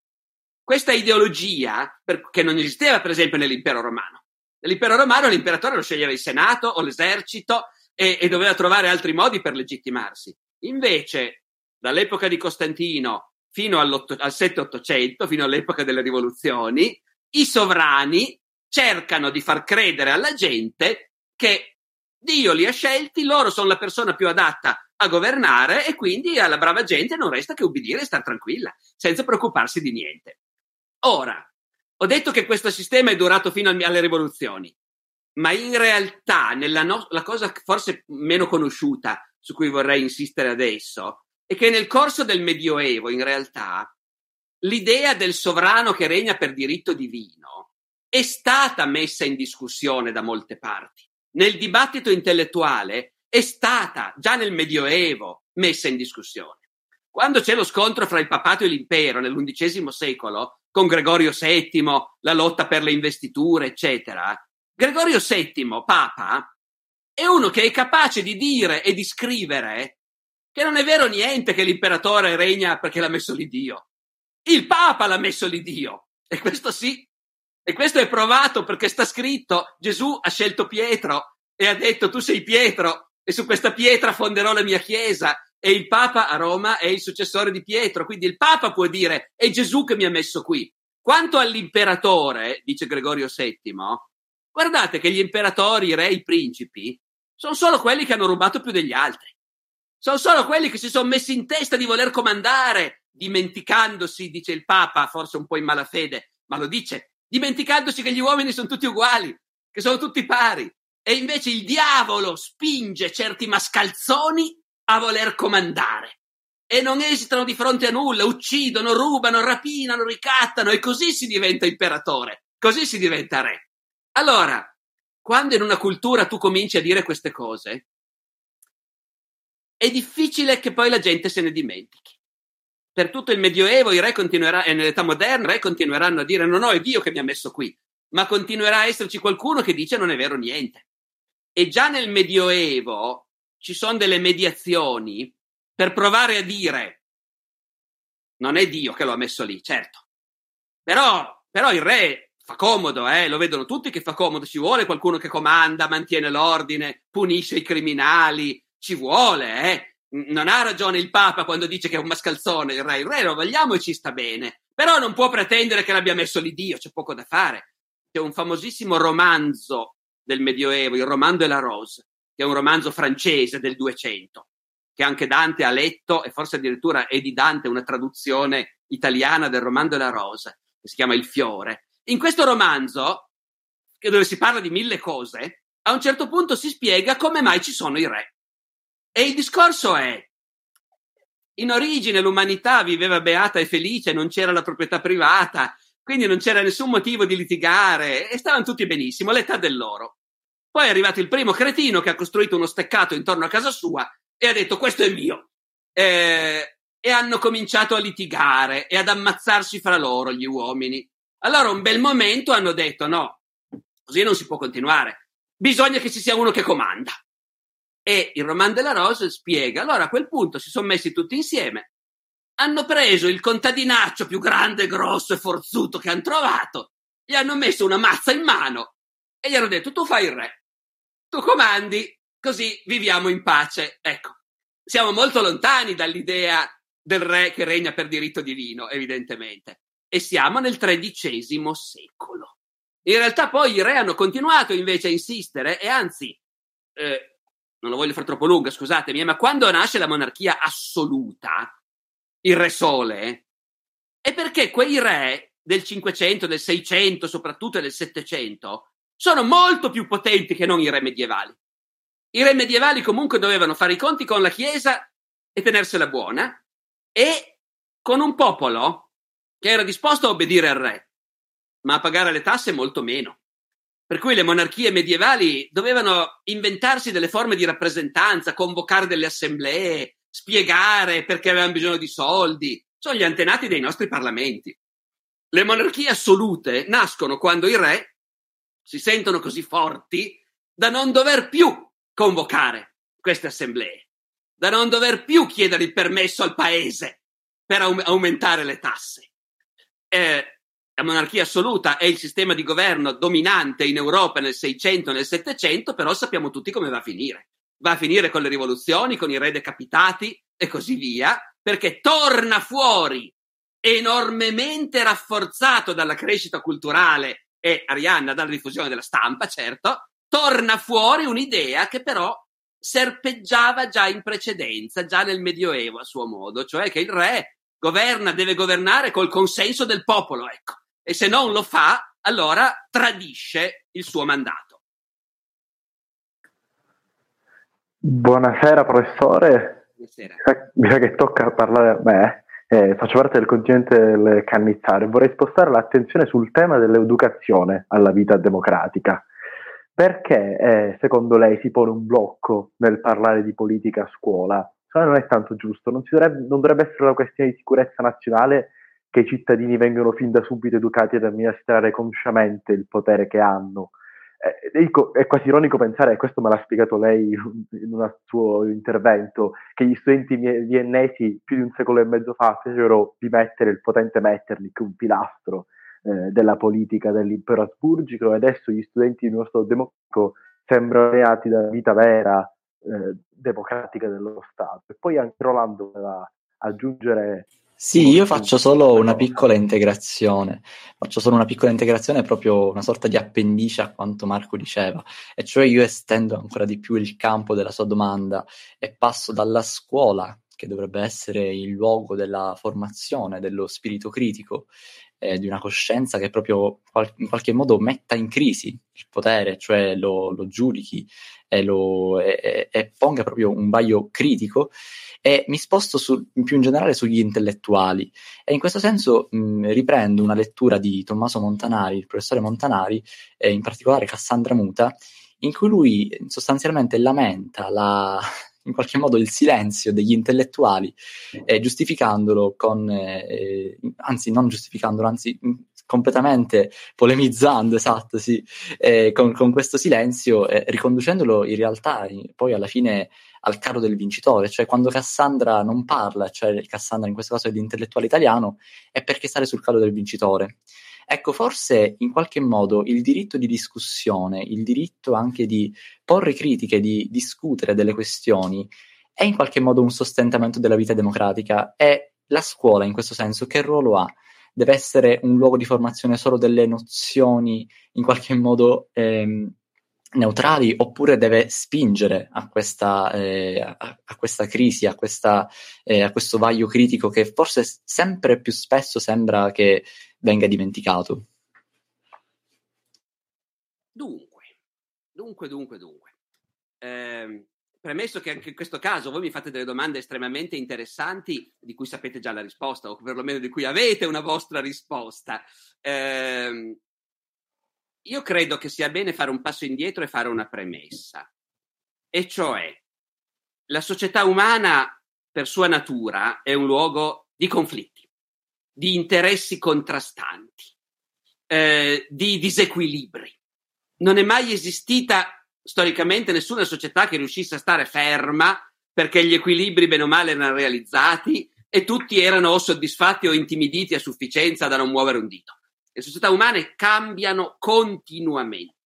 [0.62, 4.25] Questa ideologia, che non esisteva per esempio nell'impero romano.
[4.61, 9.40] Nell'impero romano l'imperatore lo sceglieva il senato o l'esercito e, e doveva trovare altri modi
[9.40, 10.37] per legittimarsi.
[10.61, 11.44] Invece,
[11.79, 16.96] dall'epoca di Costantino fino al 7-800, fino all'epoca delle rivoluzioni,
[17.31, 18.38] i sovrani
[18.71, 21.77] cercano di far credere alla gente che
[22.17, 26.59] Dio li ha scelti, loro sono la persona più adatta a governare e quindi alla
[26.59, 30.41] brava gente non resta che ubbidire e stare tranquilla, senza preoccuparsi di niente.
[31.07, 31.43] Ora,
[31.97, 34.75] ho detto che questo sistema è durato fino alle rivoluzioni,
[35.35, 41.57] ma in realtà no- la cosa forse meno conosciuta su cui vorrei insistere adesso è
[41.57, 43.93] che nel corso del Medioevo, in realtà,
[44.61, 47.70] l'idea del sovrano che regna per diritto divino
[48.11, 51.09] è stata messa in discussione da molte parti.
[51.37, 56.59] Nel dibattito intellettuale è stata già nel Medioevo messa in discussione.
[57.09, 61.83] Quando c'è lo scontro fra il papato e l'impero nell'undicesimo secolo, con Gregorio VII,
[62.20, 64.37] la lotta per le investiture, eccetera,
[64.75, 66.53] Gregorio VII, papa,
[67.14, 69.99] è uno che è capace di dire e di scrivere
[70.51, 73.88] che non è vero niente che l'imperatore regna perché l'ha messo lì Dio.
[74.42, 76.09] Il Papa l'ha messo lì Dio.
[76.27, 77.09] E questo sì.
[77.71, 82.19] E questo è provato perché sta scritto, Gesù ha scelto Pietro e ha detto tu
[82.19, 86.79] sei Pietro e su questa pietra fonderò la mia chiesa e il Papa a Roma
[86.79, 90.11] è il successore di Pietro, quindi il Papa può dire è Gesù che mi ha
[90.11, 90.69] messo qui.
[91.01, 93.57] Quanto all'imperatore, dice Gregorio VII,
[94.51, 97.01] guardate che gli imperatori, i re, i principi
[97.37, 99.33] sono solo quelli che hanno rubato più degli altri.
[99.97, 104.65] Sono solo quelli che si sono messi in testa di voler comandare, dimenticandosi, dice il
[104.65, 108.87] Papa, forse un po' in malafede, ma lo dice, dimenticandosi che gli uomini sono tutti
[108.87, 109.35] uguali,
[109.71, 110.71] che sono tutti pari.
[111.03, 114.55] E invece il diavolo spinge certi mascalzoni
[114.90, 116.19] a voler comandare.
[116.66, 121.66] E non esitano di fronte a nulla, uccidono, rubano, rapinano, ricattano e così si diventa
[121.66, 123.71] imperatore, così si diventa re.
[124.12, 124.64] Allora,
[125.21, 127.87] quando in una cultura tu cominci a dire queste cose,
[129.77, 132.20] è difficile che poi la gente se ne dimentichi.
[133.01, 136.45] Per tutto il Medioevo i re continueranno, e nell'età moderna i re continueranno a dire
[136.45, 137.75] no, no, è Dio che mi ha messo qui,
[138.09, 140.89] ma continuerà a esserci qualcuno che dice non è vero niente.
[141.51, 145.35] E già nel Medioevo ci sono delle mediazioni
[145.75, 147.05] per provare a dire
[148.43, 150.09] non è Dio che lo ha messo lì, certo.
[150.83, 153.29] Però, però il re fa comodo, eh?
[153.29, 157.63] lo vedono tutti che fa comodo, ci vuole qualcuno che comanda, mantiene l'ordine, punisce i
[157.63, 159.97] criminali, ci vuole, eh?
[160.12, 163.23] Non ha ragione il Papa quando dice che è un mascalzone il re, il re
[163.23, 166.79] lo vogliamo e ci sta bene, però non può pretendere che l'abbia messo lì Dio,
[166.79, 167.75] c'è poco da fare.
[168.11, 172.90] C'è un famosissimo romanzo del Medioevo, il Roman de la Rose, che è un romanzo
[172.90, 174.49] francese del 200,
[174.92, 179.61] che anche Dante ha letto e forse addirittura è di Dante una traduzione italiana del
[179.61, 181.87] Roman de la Rose, che si chiama Il fiore.
[182.05, 183.29] In questo romanzo,
[183.99, 187.73] dove si parla di mille cose, a un certo punto si spiega come mai ci
[187.73, 188.35] sono i re.
[189.12, 190.25] E il discorso è,
[191.55, 196.62] in origine l'umanità viveva beata e felice, non c'era la proprietà privata, quindi non c'era
[196.62, 200.18] nessun motivo di litigare e stavano tutti benissimo, l'età dell'oro.
[200.70, 204.09] Poi è arrivato il primo cretino che ha costruito uno steccato intorno a casa sua
[204.37, 205.51] e ha detto questo è mio.
[205.92, 211.09] Eh, e hanno cominciato a litigare e ad ammazzarsi fra loro gli uomini.
[211.38, 213.40] Allora un bel momento hanno detto no,
[214.05, 217.12] così non si può continuare, bisogna che ci sia uno che comanda.
[218.03, 221.93] E il Roman della Rose spiega, allora a quel punto si sono messi tutti insieme,
[222.61, 226.93] hanno preso il contadinaccio più grande, grosso e forzuto che hanno trovato,
[227.25, 228.95] gli hanno messo una mazza in mano
[229.39, 230.65] e gli hanno detto tu fai il re,
[231.29, 233.99] tu comandi, così viviamo in pace.
[234.01, 234.41] Ecco,
[234.83, 236.69] siamo molto lontani dall'idea
[237.01, 239.83] del re che regna per diritto divino, evidentemente.
[240.09, 242.59] E siamo nel tredicesimo secolo.
[243.03, 246.37] In realtà poi i re hanno continuato invece a insistere e anzi,
[246.95, 247.30] eh,
[247.81, 251.75] non lo voglio fare troppo lunga, scusatemi, ma quando nasce la monarchia assoluta,
[252.43, 253.47] il re sole,
[254.21, 260.55] è perché quei re del 500, del 600, soprattutto del 700, sono molto più potenti
[260.55, 261.55] che non i re medievali.
[262.33, 265.11] I re medievali comunque dovevano fare i conti con la Chiesa
[265.53, 266.64] e tenersela buona
[267.12, 267.59] e
[268.01, 269.12] con un popolo
[269.59, 271.11] che era disposto a obbedire al re,
[271.83, 273.39] ma a pagare le tasse molto meno.
[274.11, 281.24] Per cui le monarchie medievali dovevano inventarsi delle forme di rappresentanza, convocare delle assemblee, spiegare
[281.24, 282.85] perché avevano bisogno di soldi.
[282.99, 284.76] Sono gli antenati dei nostri parlamenti.
[285.51, 288.16] Le monarchie assolute nascono quando i re
[288.82, 291.72] si sentono così forti da non dover più
[292.12, 294.09] convocare queste assemblee,
[294.53, 297.22] da non dover più chiedere il permesso al paese
[297.64, 299.30] per aumentare le tasse.
[300.09, 300.60] Eh,
[301.01, 305.24] la monarchia assoluta è il sistema di governo dominante in Europa nel 600 e nel
[305.24, 307.48] 700, però sappiamo tutti come va a finire.
[307.78, 312.61] Va a finire con le rivoluzioni, con i re decapitati e così via, perché torna
[312.61, 313.32] fuori
[313.80, 321.88] enormemente rafforzato dalla crescita culturale e Arianna dalla diffusione della stampa, certo, torna fuori un'idea
[321.88, 322.36] che però
[322.78, 328.32] serpeggiava già in precedenza, già nel Medioevo a suo modo, cioè che il re governa,
[328.32, 330.80] deve governare col consenso del popolo, ecco.
[331.03, 334.80] E se non lo fa, allora tradisce il suo mandato.
[337.98, 339.88] Buonasera professore.
[339.94, 340.34] Buonasera.
[340.74, 342.44] Mi sa che tocca parlare a me.
[342.66, 345.07] Eh, faccio parte del continente del Cannizzare.
[345.07, 349.24] Vorrei spostare l'attenzione sul tema dell'educazione alla vita democratica.
[349.92, 354.66] Perché eh, secondo lei si pone un blocco nel parlare di politica a scuola?
[354.86, 358.70] Cioè, non è tanto giusto, non, dovrebbe, non dovrebbe essere una questione di sicurezza nazionale
[359.11, 363.91] che i cittadini vengono fin da subito educati ad amministrare consciamente il potere che hanno.
[364.39, 369.53] Eh, è quasi ironico pensare, e questo me l'ha spiegato lei in un suo intervento,
[369.75, 373.81] che gli studenti viennesi più di un secolo e mezzo fa fecero di mettere il
[373.81, 375.67] potente Metternich un pilastro
[376.03, 380.35] eh, della politica dell'impero asburgico e adesso gli studenti di uno Stato democratico
[380.65, 382.49] sembrano reati dalla vita vera
[382.83, 384.85] eh, democratica dello Stato.
[384.87, 387.49] E poi anche Rolando voleva aggiungere
[387.83, 390.61] sì, io faccio solo una piccola integrazione,
[390.99, 395.03] faccio solo una piccola integrazione, proprio una sorta di appendice a quanto Marco diceva,
[395.35, 398.45] e cioè io estendo ancora di più il campo della sua domanda
[398.78, 404.67] e passo dalla scuola, che dovrebbe essere il luogo della formazione, dello spirito critico,
[405.19, 406.81] eh, di una coscienza che proprio
[407.17, 411.07] in qualche modo metta in crisi il potere, cioè lo, lo giudichi
[411.49, 414.71] e, lo, e, e, ponga proprio un vaglio critico.
[415.23, 418.13] E mi sposto su, più in generale sugli intellettuali.
[418.45, 423.03] E in questo senso mh, riprendo una lettura di Tommaso Montanari, il professore Montanari,
[423.39, 424.95] e in particolare Cassandra Muta,
[425.39, 428.21] in cui lui sostanzialmente lamenta la,
[428.65, 430.93] in qualche modo il silenzio degli intellettuali,
[431.45, 435.39] eh, giustificandolo con, eh, anzi non giustificandolo, anzi
[435.87, 438.45] completamente polemizzando, esatto, sì,
[438.79, 442.07] eh, con, con, questo silenzio, eh, riconducendolo in realtà
[442.37, 443.09] poi alla fine
[443.41, 447.51] al carro del vincitore, cioè quando Cassandra non parla, cioè Cassandra in questo caso è
[447.51, 448.59] l'intellettuale italiano,
[448.93, 450.59] è perché sale sul carro del vincitore.
[451.13, 456.79] Ecco, forse in qualche modo il diritto di discussione, il diritto anche di porre critiche,
[456.79, 458.69] di discutere delle questioni,
[459.13, 463.49] è in qualche modo un sostentamento della vita democratica e la scuola in questo senso
[463.49, 464.07] che ruolo ha?
[464.55, 469.53] Deve essere un luogo di formazione solo delle nozioni in qualche modo ehm,
[470.13, 475.49] neutrali oppure deve spingere a questa, eh, a, a questa crisi, a, questa,
[475.83, 479.83] eh, a questo vaglio critico che forse sempre più spesso sembra che
[480.21, 481.27] venga dimenticato.
[483.93, 484.59] Dunque,
[485.12, 486.14] dunque, dunque, dunque.
[486.79, 487.47] Eh,
[487.81, 491.87] premesso che anche in questo caso voi mi fate delle domande estremamente interessanti di cui
[491.87, 495.43] sapete già la risposta o perlomeno di cui avete una vostra risposta.
[495.81, 496.79] Eh,
[498.03, 501.31] io credo che sia bene fare un passo indietro e fare una premessa,
[502.09, 502.75] e cioè
[503.66, 504.89] la società umana
[505.31, 507.99] per sua natura è un luogo di conflitti
[508.81, 510.64] di interessi contrastanti,
[511.49, 513.31] eh, di disequilibri.
[513.99, 518.59] Non è mai esistita storicamente nessuna società che riuscisse a stare ferma
[518.91, 523.95] perché gli equilibri bene o male erano realizzati e tutti erano o soddisfatti o intimiditi
[523.95, 525.59] a sufficienza da non muovere un dito.
[525.93, 528.76] Le società umane cambiano continuamente.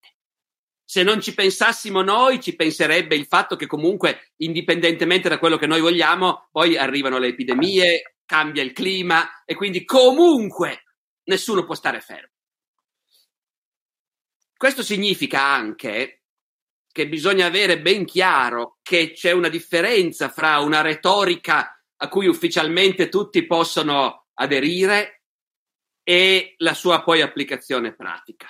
[0.83, 5.67] Se non ci pensassimo noi, ci penserebbe il fatto che comunque, indipendentemente da quello che
[5.67, 10.83] noi vogliamo, poi arrivano le epidemie, cambia il clima e quindi comunque
[11.25, 12.33] nessuno può stare fermo.
[14.57, 16.23] Questo significa anche
[16.91, 23.09] che bisogna avere ben chiaro che c'è una differenza fra una retorica a cui ufficialmente
[23.09, 25.23] tutti possono aderire
[26.03, 28.47] e la sua poi applicazione pratica.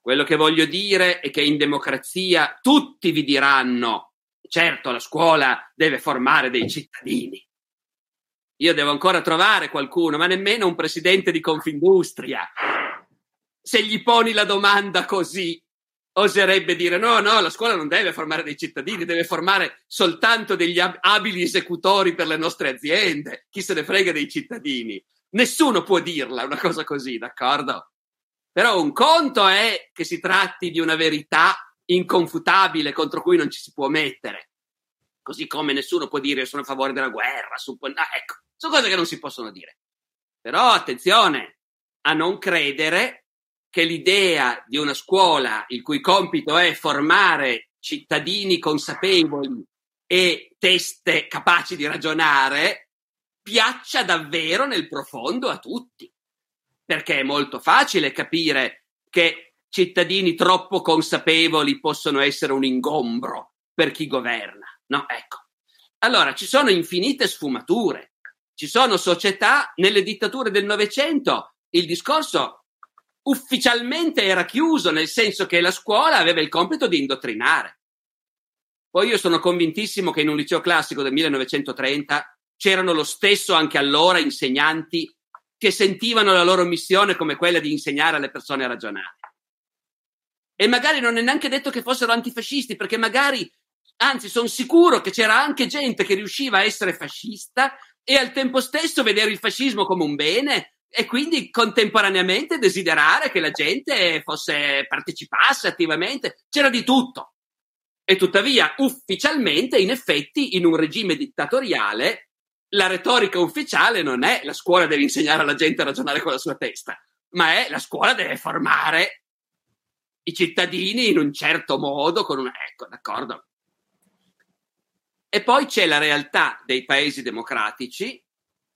[0.00, 4.14] Quello che voglio dire è che in democrazia tutti vi diranno,
[4.48, 7.44] certo la scuola deve formare dei cittadini,
[8.62, 12.48] io devo ancora trovare qualcuno, ma nemmeno un presidente di Confindustria.
[13.60, 15.60] Se gli poni la domanda così,
[16.12, 20.78] oserebbe dire no, no, la scuola non deve formare dei cittadini, deve formare soltanto degli
[20.78, 23.46] abili esecutori per le nostre aziende.
[23.50, 25.04] Chi se ne frega dei cittadini?
[25.30, 27.90] Nessuno può dirla una cosa così, d'accordo?
[28.52, 31.56] Però un conto è che si tratti di una verità
[31.86, 34.50] inconfutabile contro cui non ci si può mettere.
[35.20, 38.88] Così come nessuno può dire sono a favore della guerra, suppon- ah, ecco, sono cose
[38.88, 39.78] che non si possono dire.
[40.40, 41.58] Però attenzione
[42.02, 43.26] a non credere
[43.68, 49.64] che l'idea di una scuola il cui compito è formare cittadini consapevoli
[50.06, 52.90] e teste capaci di ragionare
[53.42, 56.08] piaccia davvero nel profondo a tutti.
[56.84, 64.06] Perché è molto facile capire che cittadini troppo consapevoli possono essere un ingombro per chi
[64.06, 64.66] governa.
[64.86, 65.48] No, ecco.
[66.04, 68.11] Allora, ci sono infinite sfumature.
[68.62, 72.66] Ci sono società, nelle dittature del Novecento, il discorso
[73.22, 77.80] ufficialmente era chiuso, nel senso che la scuola aveva il compito di indottrinare.
[78.88, 83.78] Poi io sono convintissimo che in un liceo classico del 1930 c'erano lo stesso anche
[83.78, 85.12] allora insegnanti
[85.58, 89.16] che sentivano la loro missione come quella di insegnare alle persone a ragionare.
[90.54, 93.52] E magari non è neanche detto che fossero antifascisti, perché magari,
[93.96, 98.60] anzi, sono sicuro che c'era anche gente che riusciva a essere fascista e al tempo
[98.60, 104.84] stesso vedere il fascismo come un bene e quindi contemporaneamente desiderare che la gente fosse,
[104.86, 106.44] partecipasse attivamente.
[106.48, 107.34] C'era di tutto.
[108.04, 112.28] E tuttavia, ufficialmente, in effetti, in un regime dittatoriale,
[112.74, 116.38] la retorica ufficiale non è la scuola deve insegnare alla gente a ragionare con la
[116.38, 116.98] sua testa,
[117.30, 119.24] ma è la scuola deve formare
[120.24, 122.52] i cittadini in un certo modo, con una...
[122.70, 123.46] Ecco, d'accordo.
[125.34, 128.22] E poi c'è la realtà dei paesi democratici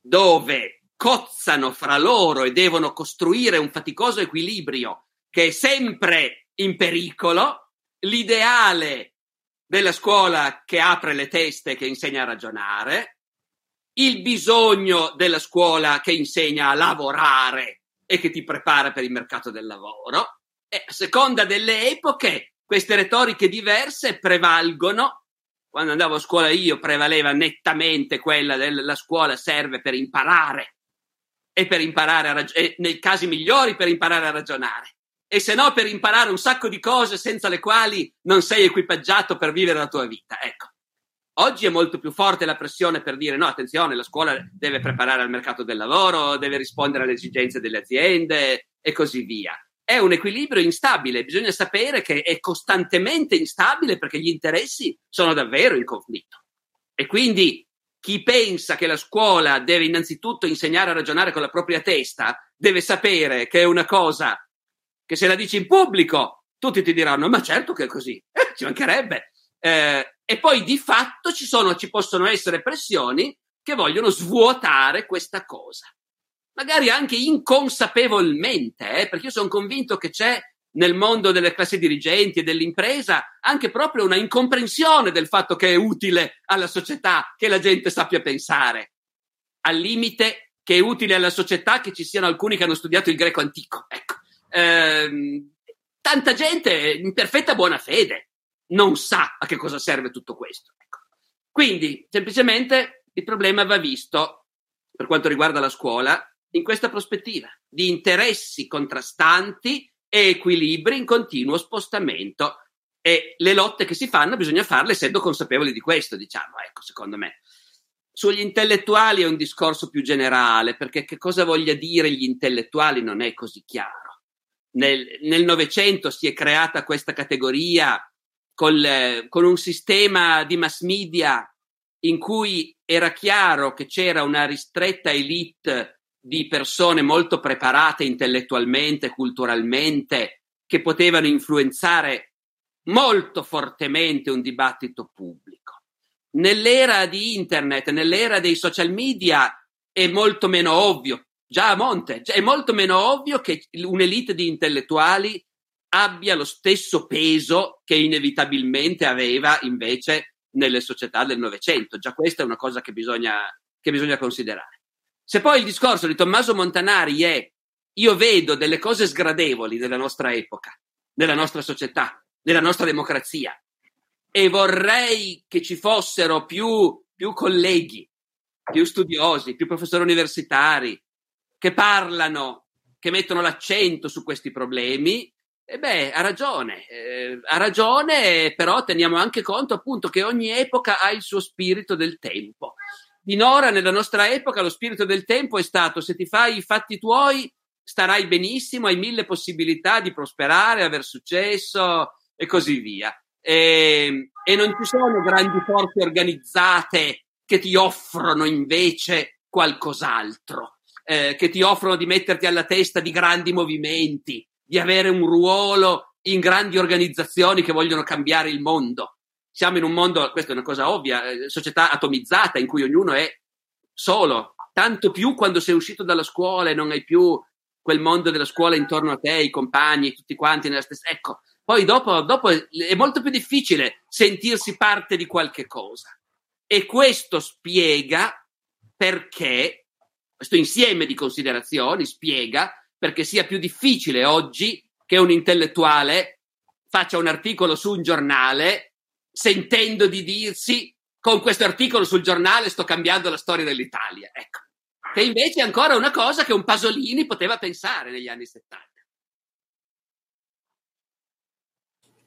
[0.01, 7.73] dove cozzano fra loro e devono costruire un faticoso equilibrio che è sempre in pericolo.
[8.07, 9.17] L'ideale
[9.67, 13.19] della scuola che apre le teste e che insegna a ragionare,
[13.99, 19.51] il bisogno della scuola che insegna a lavorare e che ti prepara per il mercato
[19.51, 20.41] del lavoro.
[20.69, 25.26] E a seconda delle epoche, queste retoriche diverse prevalgono.
[25.77, 30.77] Quando andavo a scuola io prevaleva nettamente quella della scuola serve per imparare
[31.53, 34.97] e per imparare a ragionare, nei casi migliori per imparare a ragionare
[35.29, 39.37] e se no per imparare un sacco di cose senza le quali non sei equipaggiato
[39.37, 40.41] per vivere la tua vita.
[40.41, 40.71] Ecco.
[41.41, 45.21] Oggi è molto più forte la pressione per dire no, attenzione, la scuola deve preparare
[45.21, 49.53] al mercato del lavoro, deve rispondere alle esigenze delle aziende e così via.
[49.89, 55.77] È un equilibrio instabile, bisogna sapere che è costantemente instabile perché gli interessi sono davvero
[55.77, 56.43] in conflitto.
[56.93, 57.65] E quindi
[58.01, 62.81] chi pensa che la scuola deve innanzitutto insegnare a ragionare con la propria testa deve
[62.81, 64.37] sapere che è una cosa
[65.05, 68.55] che se la dici in pubblico tutti ti diranno ma certo che è così, eh,
[68.57, 69.31] ci mancherebbe.
[69.61, 75.45] Eh, e poi di fatto ci, sono, ci possono essere pressioni che vogliono svuotare questa
[75.45, 75.87] cosa.
[76.57, 80.41] Magari anche inconsapevolmente, eh, perché io sono convinto che c'è
[80.73, 85.75] nel mondo delle classi dirigenti e dell'impresa anche proprio una incomprensione del fatto che è
[85.75, 88.93] utile alla società che la gente sappia pensare,
[89.63, 93.17] al limite che è utile alla società che ci siano alcuni che hanno studiato il
[93.17, 93.87] greco antico.
[93.89, 94.17] Ecco
[94.57, 95.51] ehm,
[96.01, 98.31] tanta gente in perfetta buona fede
[98.69, 100.73] non sa a che cosa serve tutto questo.
[100.77, 100.99] Ecco.
[101.51, 104.47] Quindi, semplicemente, il problema va visto,
[104.91, 106.21] per quanto riguarda la scuola,
[106.51, 112.57] in questa prospettiva di interessi contrastanti e equilibri in continuo spostamento.
[113.01, 117.17] E le lotte che si fanno bisogna farle essendo consapevoli di questo, diciamo, ecco, secondo
[117.17, 117.41] me.
[118.11, 123.21] Sugli intellettuali è un discorso più generale, perché che cosa voglia dire gli intellettuali non
[123.21, 124.07] è così chiaro
[124.77, 128.01] nel Novecento si è creata questa categoria
[128.55, 131.47] col, con un sistema di mass media
[132.01, 135.96] in cui era chiaro che c'era una ristretta elite
[136.27, 142.33] di persone molto preparate intellettualmente, culturalmente, che potevano influenzare
[142.89, 145.83] molto fortemente un dibattito pubblico.
[146.37, 149.53] Nell'era di internet, nell'era dei social media
[149.93, 152.23] è molto meno ovvio già a monte.
[152.23, 155.41] È molto meno ovvio che un'elite di intellettuali
[155.91, 161.99] abbia lo stesso peso che inevitabilmente aveva invece nelle società del Novecento.
[161.99, 163.43] Già questa è una cosa che bisogna,
[163.81, 164.76] che bisogna considerare.
[165.29, 167.51] Se poi il discorso di Tommaso Montanari è
[167.95, 170.79] io vedo delle cose sgradevoli nella nostra epoca,
[171.15, 173.61] nella nostra società, nella nostra democrazia
[174.31, 178.09] e vorrei che ci fossero più, più colleghi,
[178.71, 181.03] più studiosi, più professori universitari,
[181.59, 182.67] che parlano,
[183.01, 185.29] che mettono l'accento su questi problemi,
[185.65, 191.01] e beh, ha ragione, eh, ha ragione, però teniamo anche conto appunto che ogni epoca
[191.01, 192.75] ha il suo spirito del tempo.
[193.27, 196.97] Finora nella nostra epoca lo spirito del tempo è stato se ti fai i fatti
[196.97, 197.53] tuoi
[197.83, 203.13] starai benissimo, hai mille possibilità di prosperare, aver successo e così via.
[203.41, 211.49] E, e non ci sono grandi forze organizzate che ti offrono invece qualcos'altro eh, che
[211.49, 216.79] ti offrono di metterti alla testa di grandi movimenti, di avere un ruolo in grandi
[216.79, 219.16] organizzazioni che vogliono cambiare il mondo.
[219.57, 223.15] Siamo in un mondo, questa è una cosa ovvia, eh, società atomizzata in cui ognuno
[223.15, 223.27] è
[223.91, 227.43] solo, tanto più quando sei uscito dalla scuola e non hai più
[227.81, 231.09] quel mondo della scuola intorno a te, i compagni, tutti quanti nella stessa...
[231.09, 236.15] Ecco, poi dopo, dopo è molto più difficile sentirsi parte di qualche cosa.
[236.67, 238.47] E questo spiega
[238.95, 239.87] perché,
[240.37, 246.41] questo insieme di considerazioni spiega perché sia più difficile oggi che un intellettuale
[246.91, 248.91] faccia un articolo su un giornale
[249.37, 254.31] sentendo di dirsi con questo articolo sul giornale sto cambiando la storia dell'Italia.
[254.33, 254.61] Ecco.
[255.13, 258.96] Che invece è ancora una cosa che un Pasolini poteva pensare negli anni 70.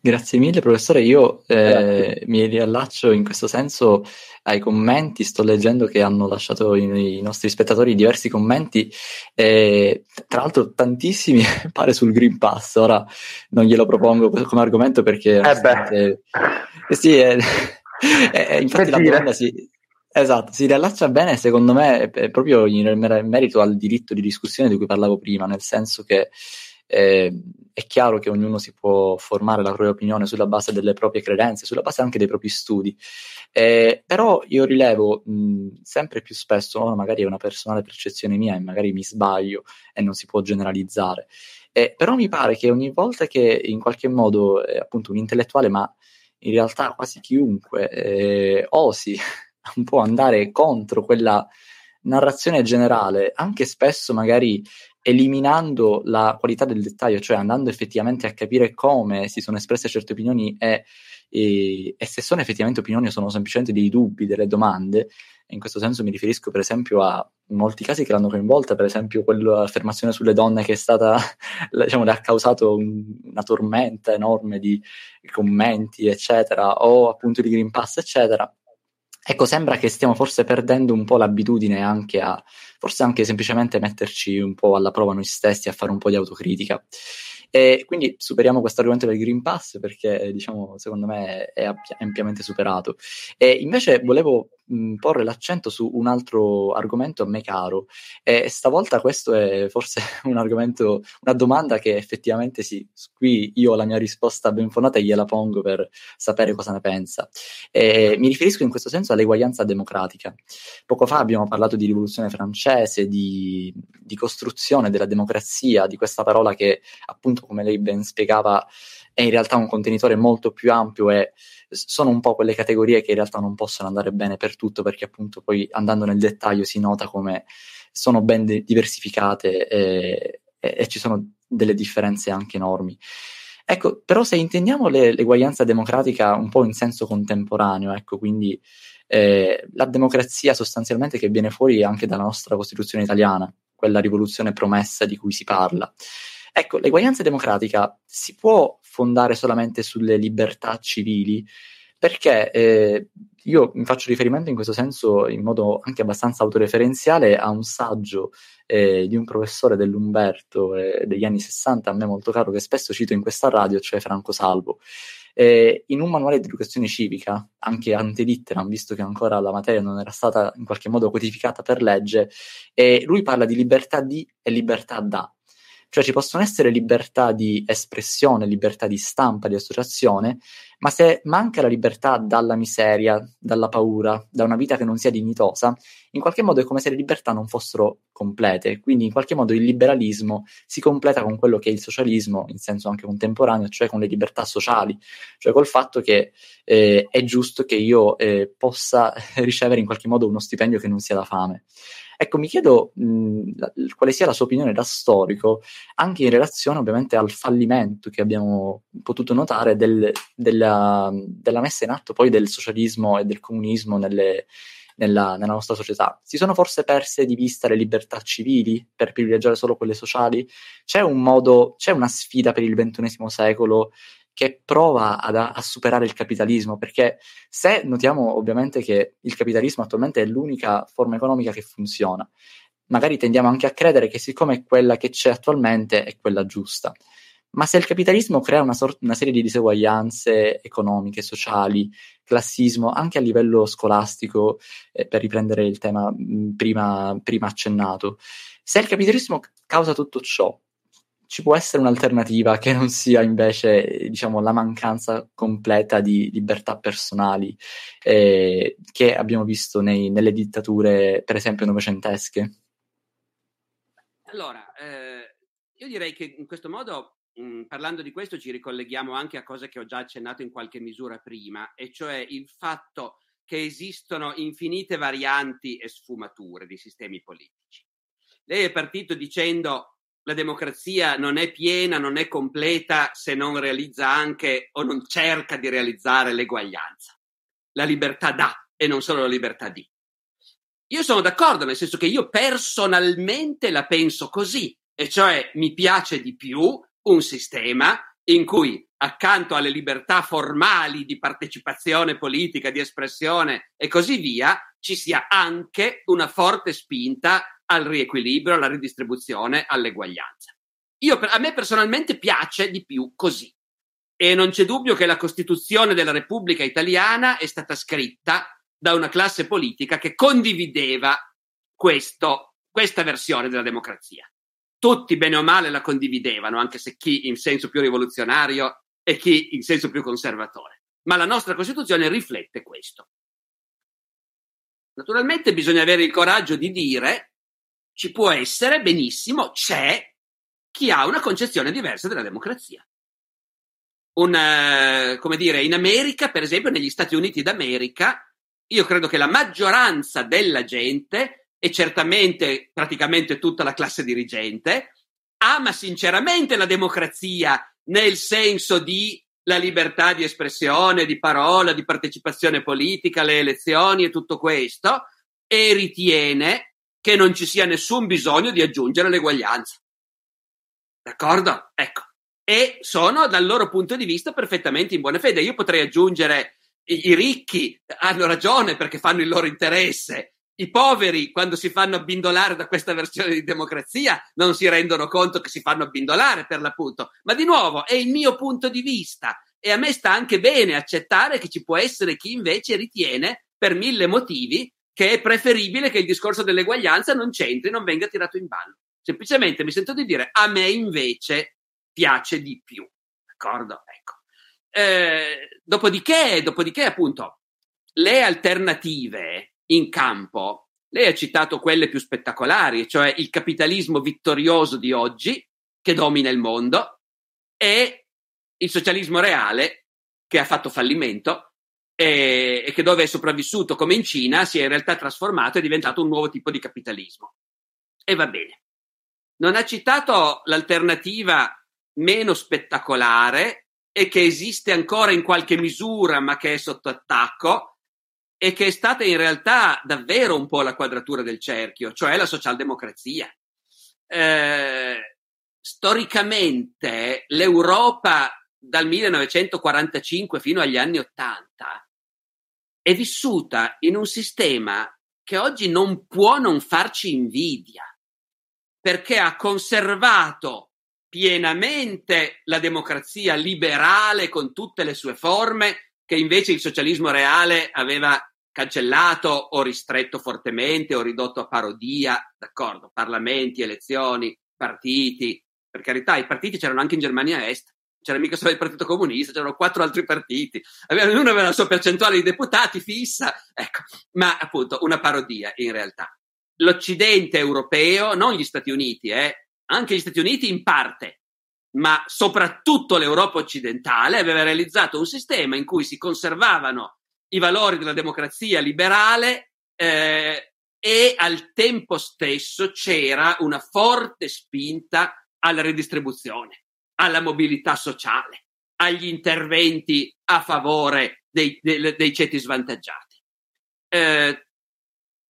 [0.02, 4.06] Grazie mille professore, io eh, mi riallaccio in questo senso
[4.44, 8.90] ai commenti, sto leggendo che hanno lasciato i, i nostri spettatori diversi commenti,
[9.36, 11.44] eh, tra l'altro tantissimi
[11.74, 13.06] pare sul Green Pass, ora
[13.50, 15.38] non glielo propongo come argomento perché...
[15.38, 15.88] Eh beh.
[15.90, 16.20] Eh,
[16.96, 17.20] sì,
[18.62, 19.70] infatti la domanda si,
[20.12, 24.88] Esatto, si riallaccia bene, secondo me, proprio in merito al diritto di discussione di cui
[24.88, 26.30] parlavo prima, nel senso che
[26.92, 27.32] eh,
[27.72, 31.66] è chiaro che ognuno si può formare la propria opinione sulla base delle proprie credenze,
[31.66, 32.98] sulla base anche dei propri studi.
[33.52, 36.96] Eh, però io rilevo mh, sempre più spesso, no?
[36.96, 39.64] magari è una personale percezione mia e magari mi sbaglio
[39.94, 41.28] e non si può generalizzare.
[41.72, 45.70] Eh, però mi pare che ogni volta che in qualche modo eh, appunto un intellettuale,
[45.70, 45.90] ma
[46.40, 49.16] in realtà quasi chiunque, eh, osi
[49.76, 51.48] un po' andare contro quella
[52.02, 54.64] narrazione generale, anche spesso magari
[55.10, 60.14] eliminando la qualità del dettaglio, cioè andando effettivamente a capire come si sono espresse certe
[60.14, 60.86] opinioni e,
[61.30, 65.10] e, e se sono effettivamente opinioni o sono semplicemente dei dubbi, delle domande.
[65.52, 69.24] In questo senso mi riferisco per esempio a molti casi che l'hanno coinvolta, per esempio
[69.24, 71.18] quell'affermazione sulle donne che è stata,
[71.72, 74.82] diciamo, le ha causato un, una tormenta enorme di
[75.32, 78.52] commenti, eccetera, o appunto di Green Pass, eccetera
[79.22, 82.42] Ecco, sembra che stiamo forse perdendo un po' l'abitudine anche a,
[82.80, 86.16] forse anche semplicemente metterci un po' alla prova noi stessi, a fare un po' di
[86.16, 86.84] autocritica.
[87.52, 92.96] E quindi superiamo questo argomento del Green Pass perché, diciamo, secondo me è ampiamente superato.
[93.38, 97.88] E invece volevo mh, porre l'accento su un altro argomento a me caro
[98.24, 103.76] e stavolta questo è forse un argomento, una domanda che effettivamente sì, qui io ho
[103.76, 107.30] la mia risposta ben fondata e gliela pongo per sapere cosa ne pensa.
[107.72, 110.34] E mi riferisco in questo senso all'eguaglianza democratica.
[110.86, 116.54] Poco fa abbiamo parlato di rivoluzione francese, di, di costruzione della democrazia, di questa parola
[116.54, 118.66] che appunto, come lei ben spiegava,
[119.20, 121.34] è in realtà un contenitore molto più ampio e
[121.70, 125.04] sono un po' quelle categorie che in realtà non possono andare bene per tutto perché
[125.04, 127.44] appunto poi andando nel dettaglio si nota come
[127.92, 132.98] sono ben de- diversificate e, e, e, ci sono delle differenze anche enormi.
[133.66, 138.60] Ecco, però se intendiamo le, l'eguaglianza democratica un po' in senso contemporaneo, ecco, quindi
[139.06, 145.04] eh, la democrazia sostanzialmente che viene fuori anche dalla nostra Costituzione italiana, quella rivoluzione promessa
[145.04, 145.94] di cui si parla.
[146.52, 151.46] Ecco, l'eguaglianza democratica si può fondare solamente sulle libertà civili,
[151.98, 153.10] perché eh,
[153.44, 158.32] io mi faccio riferimento in questo senso in modo anche abbastanza autoreferenziale a un saggio
[158.66, 162.94] eh, di un professore dell'Umberto eh, degli anni 60, a me molto caro, che spesso
[162.94, 164.80] cito in questa radio, cioè Franco Salvo.
[165.34, 169.82] Eh, in un manuale di educazione civica, anche ante litteram, visto che ancora la materia
[169.82, 172.30] non era stata in qualche modo codificata per legge,
[173.06, 175.32] lui parla di libertà di e libertà da.
[175.90, 180.38] Cioè ci possono essere libertà di espressione, libertà di stampa, di associazione,
[180.80, 185.10] ma se manca la libertà dalla miseria, dalla paura, da una vita che non sia
[185.10, 185.76] dignitosa,
[186.12, 188.80] in qualche modo è come se le libertà non fossero complete.
[188.80, 192.60] Quindi in qualche modo il liberalismo si completa con quello che è il socialismo, in
[192.60, 194.98] senso anche contemporaneo, cioè con le libertà sociali,
[195.38, 196.32] cioè col fatto che
[196.64, 201.00] eh, è giusto che io eh, possa ricevere in qualche modo uno stipendio che non
[201.00, 201.64] sia da fame.
[202.22, 205.62] Ecco, mi chiedo mh, quale sia la sua opinione da storico,
[205.96, 211.92] anche in relazione ovviamente al fallimento che abbiamo potuto notare del, della, della, messa in
[211.92, 214.48] atto poi del socialismo e del comunismo nelle,
[214.98, 216.20] nella, nella, nostra società.
[216.22, 220.46] Si sono forse perse di vista le libertà civili per privilegiare solo quelle sociali?
[220.84, 223.92] C'è un modo, c'è una sfida per il ventunesimo secolo
[224.40, 227.18] che prova ad, a superare il capitalismo, perché
[227.50, 232.26] se notiamo ovviamente che il capitalismo attualmente è l'unica forma economica che funziona,
[232.86, 236.94] magari tendiamo anche a credere che siccome quella che c'è attualmente è quella giusta.
[237.52, 241.92] Ma se il capitalismo crea una, sort- una serie di diseguaglianze economiche, sociali,
[242.24, 244.60] classismo, anche a livello scolastico,
[244.94, 246.16] eh, per riprendere il tema
[246.56, 248.18] prima, prima accennato,
[248.64, 250.58] se il capitalismo causa tutto ciò,
[251.30, 257.56] ci può essere un'alternativa che non sia invece, diciamo, la mancanza completa di libertà personali
[258.02, 262.62] eh, che abbiamo visto nei, nelle dittature, per esempio, novecentesche?
[264.24, 265.36] Allora, eh,
[265.76, 269.70] io direi che in questo modo, mh, parlando di questo, ci ricolleghiamo anche a cose
[269.70, 274.98] che ho già accennato in qualche misura prima, e cioè il fatto che esistono infinite
[274.98, 277.86] varianti e sfumature di sistemi politici.
[278.46, 284.10] Lei è partito dicendo la democrazia non è piena, non è completa se non realizza
[284.10, 287.18] anche o non cerca di realizzare l'eguaglianza.
[287.74, 289.88] La libertà dà e non solo la libertà di.
[290.92, 296.22] Io sono d'accordo, nel senso che io personalmente la penso così, e cioè mi piace
[296.22, 303.72] di più un sistema in cui accanto alle libertà formali di partecipazione politica, di espressione
[303.78, 310.56] e così via, ci sia anche una forte spinta al riequilibrio, alla ridistribuzione, all'eguaglianza.
[311.00, 313.54] Io, a me personalmente piace di più così.
[314.16, 319.08] E non c'è dubbio che la Costituzione della Repubblica Italiana è stata scritta da una
[319.08, 321.18] classe politica che condivideva
[321.74, 324.30] questo, questa versione della democrazia.
[324.78, 329.56] Tutti, bene o male, la condividevano, anche se chi in senso più rivoluzionario e chi
[329.56, 330.84] in senso più conservatore.
[331.04, 333.10] Ma la nostra Costituzione riflette questo.
[335.00, 337.32] Naturalmente bisogna avere il coraggio di dire
[337.94, 340.14] ci può essere, benissimo, c'è
[340.70, 342.86] chi ha una concezione diversa della democrazia.
[344.16, 348.30] Un, eh, come dire, in America, per esempio, negli Stati Uniti d'America,
[348.68, 354.96] io credo che la maggioranza della gente, e certamente praticamente tutta la classe dirigente,
[355.38, 362.62] ama sinceramente la democrazia nel senso di la libertà di espressione, di parola, di partecipazione
[362.62, 365.06] politica, le elezioni e tutto questo,
[365.48, 369.82] e ritiene che non ci sia nessun bisogno di aggiungere l'eguaglianza.
[371.02, 371.72] D'accordo?
[371.74, 372.04] Ecco.
[372.44, 375.42] E sono dal loro punto di vista perfettamente in buona fede.
[375.42, 381.32] Io potrei aggiungere i, i ricchi hanno ragione perché fanno il loro interesse, i poveri,
[381.32, 385.62] quando si fanno abbindolare da questa versione di democrazia, non si rendono conto che si
[385.62, 387.12] fanno abbindolare per l'appunto.
[387.24, 390.76] Ma di nuovo, è il mio punto di vista e a me sta anche bene
[390.76, 396.00] accettare che ci può essere chi invece ritiene, per mille motivi, che è preferibile che
[396.00, 398.78] il discorso dell'eguaglianza non c'entri, non venga tirato in ballo.
[399.02, 401.56] Semplicemente mi sento di dire, a me invece
[401.94, 402.86] piace di più.
[403.26, 403.84] D'accordo?
[403.86, 404.16] Ecco.
[404.70, 407.40] Eh, dopodiché, dopodiché, appunto,
[407.94, 414.92] le alternative in campo, lei ha citato quelle più spettacolari, cioè il capitalismo vittorioso di
[414.92, 415.46] oggi
[415.82, 417.02] che domina il mondo
[417.58, 418.08] e
[418.58, 419.86] il socialismo reale
[420.28, 421.54] che ha fatto fallimento
[421.96, 425.62] e, e che dove è sopravvissuto come in Cina si è in realtà trasformato e
[425.62, 427.36] diventato un nuovo tipo di capitalismo.
[428.04, 428.64] E va bene.
[429.38, 431.54] Non ha citato l'alternativa
[432.00, 437.69] meno spettacolare e che esiste ancora in qualche misura ma che è sotto attacco
[438.42, 442.26] e che è stata in realtà davvero un po' la quadratura del cerchio, cioè la
[442.26, 443.30] socialdemocrazia.
[444.08, 445.18] Eh,
[445.60, 451.90] storicamente l'Europa dal 1945 fino agli anni 80
[452.82, 454.90] è vissuta in un sistema
[455.22, 457.84] che oggi non può non farci invidia,
[458.80, 460.72] perché ha conservato
[461.10, 468.20] pienamente la democrazia liberale con tutte le sue forme, che invece il socialismo reale aveva
[468.60, 476.28] cancellato o ristretto fortemente o ridotto a parodia, d'accordo, parlamenti, elezioni, partiti, per carità, i
[476.28, 480.04] partiti c'erano anche in Germania Est, c'era mica solo il Partito Comunista, c'erano quattro altri
[480.04, 483.84] partiti, ognuno aveva la sua percentuale di deputati fissa, ecco,
[484.14, 486.14] ma appunto una parodia in realtà.
[486.58, 491.22] L'Occidente europeo, non gli Stati Uniti, eh, anche gli Stati Uniti in parte,
[491.78, 496.99] ma soprattutto l'Europa occidentale aveva realizzato un sistema in cui si conservavano
[497.30, 505.62] i valori della democrazia liberale eh, e al tempo stesso c'era una forte spinta alla
[505.62, 506.64] redistribuzione,
[506.96, 508.46] alla mobilità sociale,
[508.78, 513.22] agli interventi a favore dei, dei, dei ceti svantaggiati.
[513.90, 514.48] Eh,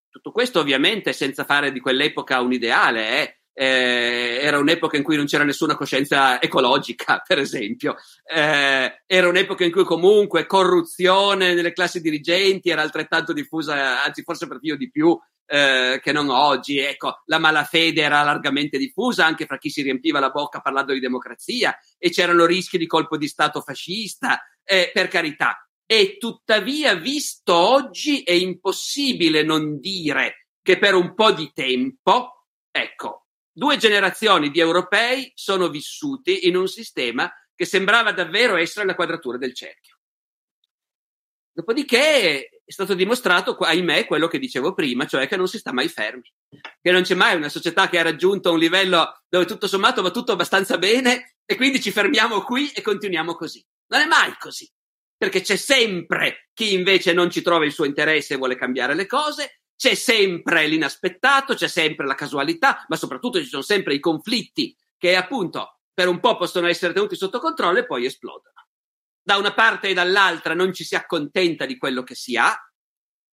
[0.09, 5.17] tutto questo ovviamente senza fare di quell'epoca un ideale, eh, eh, era un'epoca in cui
[5.17, 11.73] non c'era nessuna coscienza ecologica, per esempio, eh, era un'epoca in cui comunque corruzione nelle
[11.73, 16.77] classi dirigenti era altrettanto diffusa, anzi forse perfino di più eh, che non oggi.
[16.77, 21.01] Ecco, la malafede era largamente diffusa anche fra chi si riempiva la bocca parlando di
[21.01, 25.67] democrazia e c'erano rischi di colpo di Stato fascista, eh, per carità.
[25.85, 33.25] E tuttavia, visto oggi, è impossibile non dire che per un po' di tempo, ecco,
[33.59, 39.37] due generazioni di europei sono vissuti in un sistema che sembrava davvero essere la quadratura
[39.37, 39.97] del cerchio.
[41.51, 45.89] Dopodiché è stato dimostrato, ahimè, quello che dicevo prima, cioè che non si sta mai
[45.89, 46.31] fermi,
[46.81, 50.11] che non c'è mai una società che ha raggiunto un livello dove tutto sommato va
[50.11, 53.61] tutto abbastanza bene e quindi ci fermiamo qui e continuiamo così.
[53.87, 54.71] Non è mai così,
[55.17, 59.05] perché c'è sempre chi invece non ci trova il suo interesse e vuole cambiare le
[59.05, 64.75] cose, c'è sempre l'inaspettato, c'è sempre la casualità, ma soprattutto ci sono sempre i conflitti
[64.97, 68.67] che appunto per un po' possono essere tenuti sotto controllo e poi esplodono.
[69.21, 72.53] Da una parte e dall'altra non ci si accontenta di quello che si ha,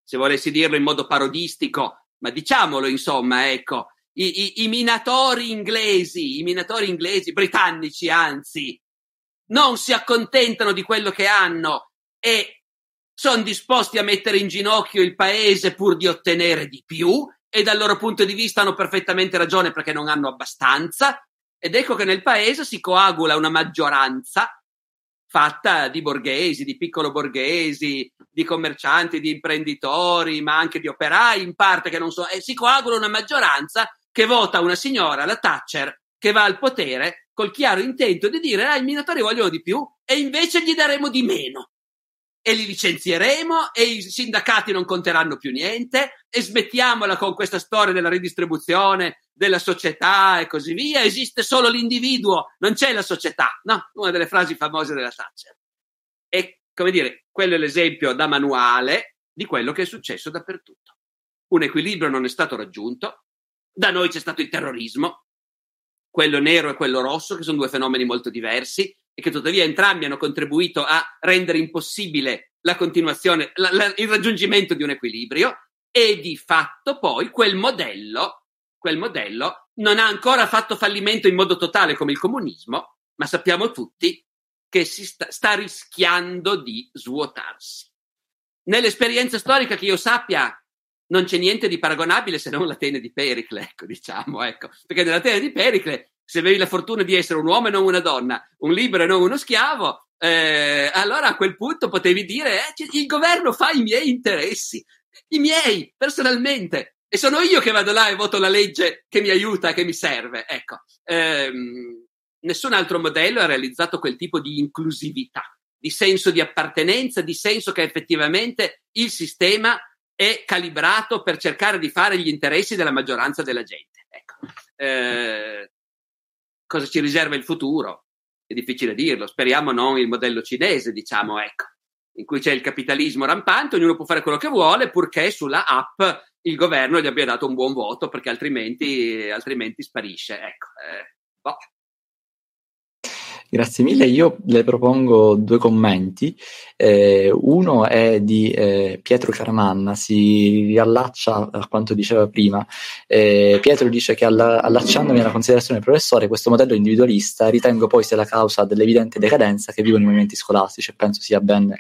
[0.05, 6.39] se volessi dirlo in modo parodistico, ma diciamolo insomma, ecco, i, i, i minatori inglesi,
[6.39, 8.81] i minatori inglesi, britannici anzi,
[9.47, 11.91] non si accontentano di quello che hanno
[12.21, 12.56] e
[13.19, 17.79] sono disposti a mettere in ginocchio il paese pur di ottenere di più e dal
[17.79, 21.27] loro punto di vista hanno perfettamente ragione perché non hanno abbastanza.
[21.59, 24.51] Ed ecco che nel paese si coagula una maggioranza
[25.27, 31.55] fatta di borghesi, di piccolo borghesi, di commercianti, di imprenditori, ma anche di operai in
[31.55, 36.03] parte che non so, e si coagula una maggioranza che vota una signora, la Thatcher,
[36.19, 40.19] che va al potere col chiaro intento di dire ah, minatori vogliono di più e
[40.19, 41.71] invece gli daremo di meno
[42.49, 47.93] e li licenzieremo e i sindacati non conteranno più niente e smettiamola con questa storia
[47.93, 51.03] della ridistribuzione della società e così via.
[51.03, 53.49] Esiste solo l'individuo, non c'è la società.
[53.65, 55.59] No, una delle frasi famose della Thatcher.
[56.29, 60.99] E come dire, quello è l'esempio da manuale di quello che è successo dappertutto.
[61.49, 63.25] Un equilibrio non è stato raggiunto.
[63.73, 65.25] Da noi c'è stato il terrorismo,
[66.09, 70.05] quello nero e quello rosso, che sono due fenomeni molto diversi, e che tuttavia entrambi
[70.05, 75.57] hanno contribuito a rendere impossibile la continuazione, la, la, il raggiungimento di un equilibrio
[75.91, 81.57] e di fatto poi quel modello, quel modello non ha ancora fatto fallimento in modo
[81.57, 84.23] totale come il comunismo, ma sappiamo tutti
[84.69, 87.91] che si sta, sta rischiando di svuotarsi.
[88.65, 90.55] Nell'esperienza storica che io sappia
[91.09, 94.69] non c'è niente di paragonabile se non l'Atene di Pericle, ecco, diciamo, ecco.
[94.87, 98.01] Perché nell'Atene di Pericle se avevi la fortuna di essere un uomo e non una
[98.01, 102.99] donna, un libero e non uno schiavo, eh, allora a quel punto potevi dire eh,
[102.99, 104.85] il governo fa i miei interessi,
[105.29, 109.31] i miei personalmente, e sono io che vado là e voto la legge che mi
[109.31, 110.45] aiuta, che mi serve.
[110.49, 112.05] Ecco, ehm,
[112.41, 115.43] nessun altro modello ha realizzato quel tipo di inclusività,
[115.79, 119.79] di senso di appartenenza, di senso che effettivamente il sistema
[120.13, 124.07] è calibrato per cercare di fare gli interessi della maggioranza della gente.
[124.09, 124.35] Ecco.
[124.75, 125.71] Eh,
[126.67, 128.07] cosa ci riserva il futuro?
[128.47, 131.65] È difficile dirlo, speriamo non il modello cinese, diciamo, ecco,
[132.19, 136.01] in cui c'è il capitalismo rampante, ognuno può fare quello che vuole, purché sulla app
[136.43, 140.35] il governo gli abbia dato un buon voto, perché altrimenti, altrimenti sparisce.
[140.35, 141.57] Ecco, eh, boh.
[143.49, 146.37] Grazie mille, io le propongo due commenti.
[146.75, 152.67] Eh, uno è di eh, Pietro Caramanna, si riallaccia a quanto diceva prima.
[153.07, 158.03] Eh, Pietro dice che alla, allacciandomi alla considerazione del professore, questo modello individualista ritengo poi
[158.03, 161.73] sia la causa dell'evidente decadenza che vivono i movimenti scolastici e penso sia ben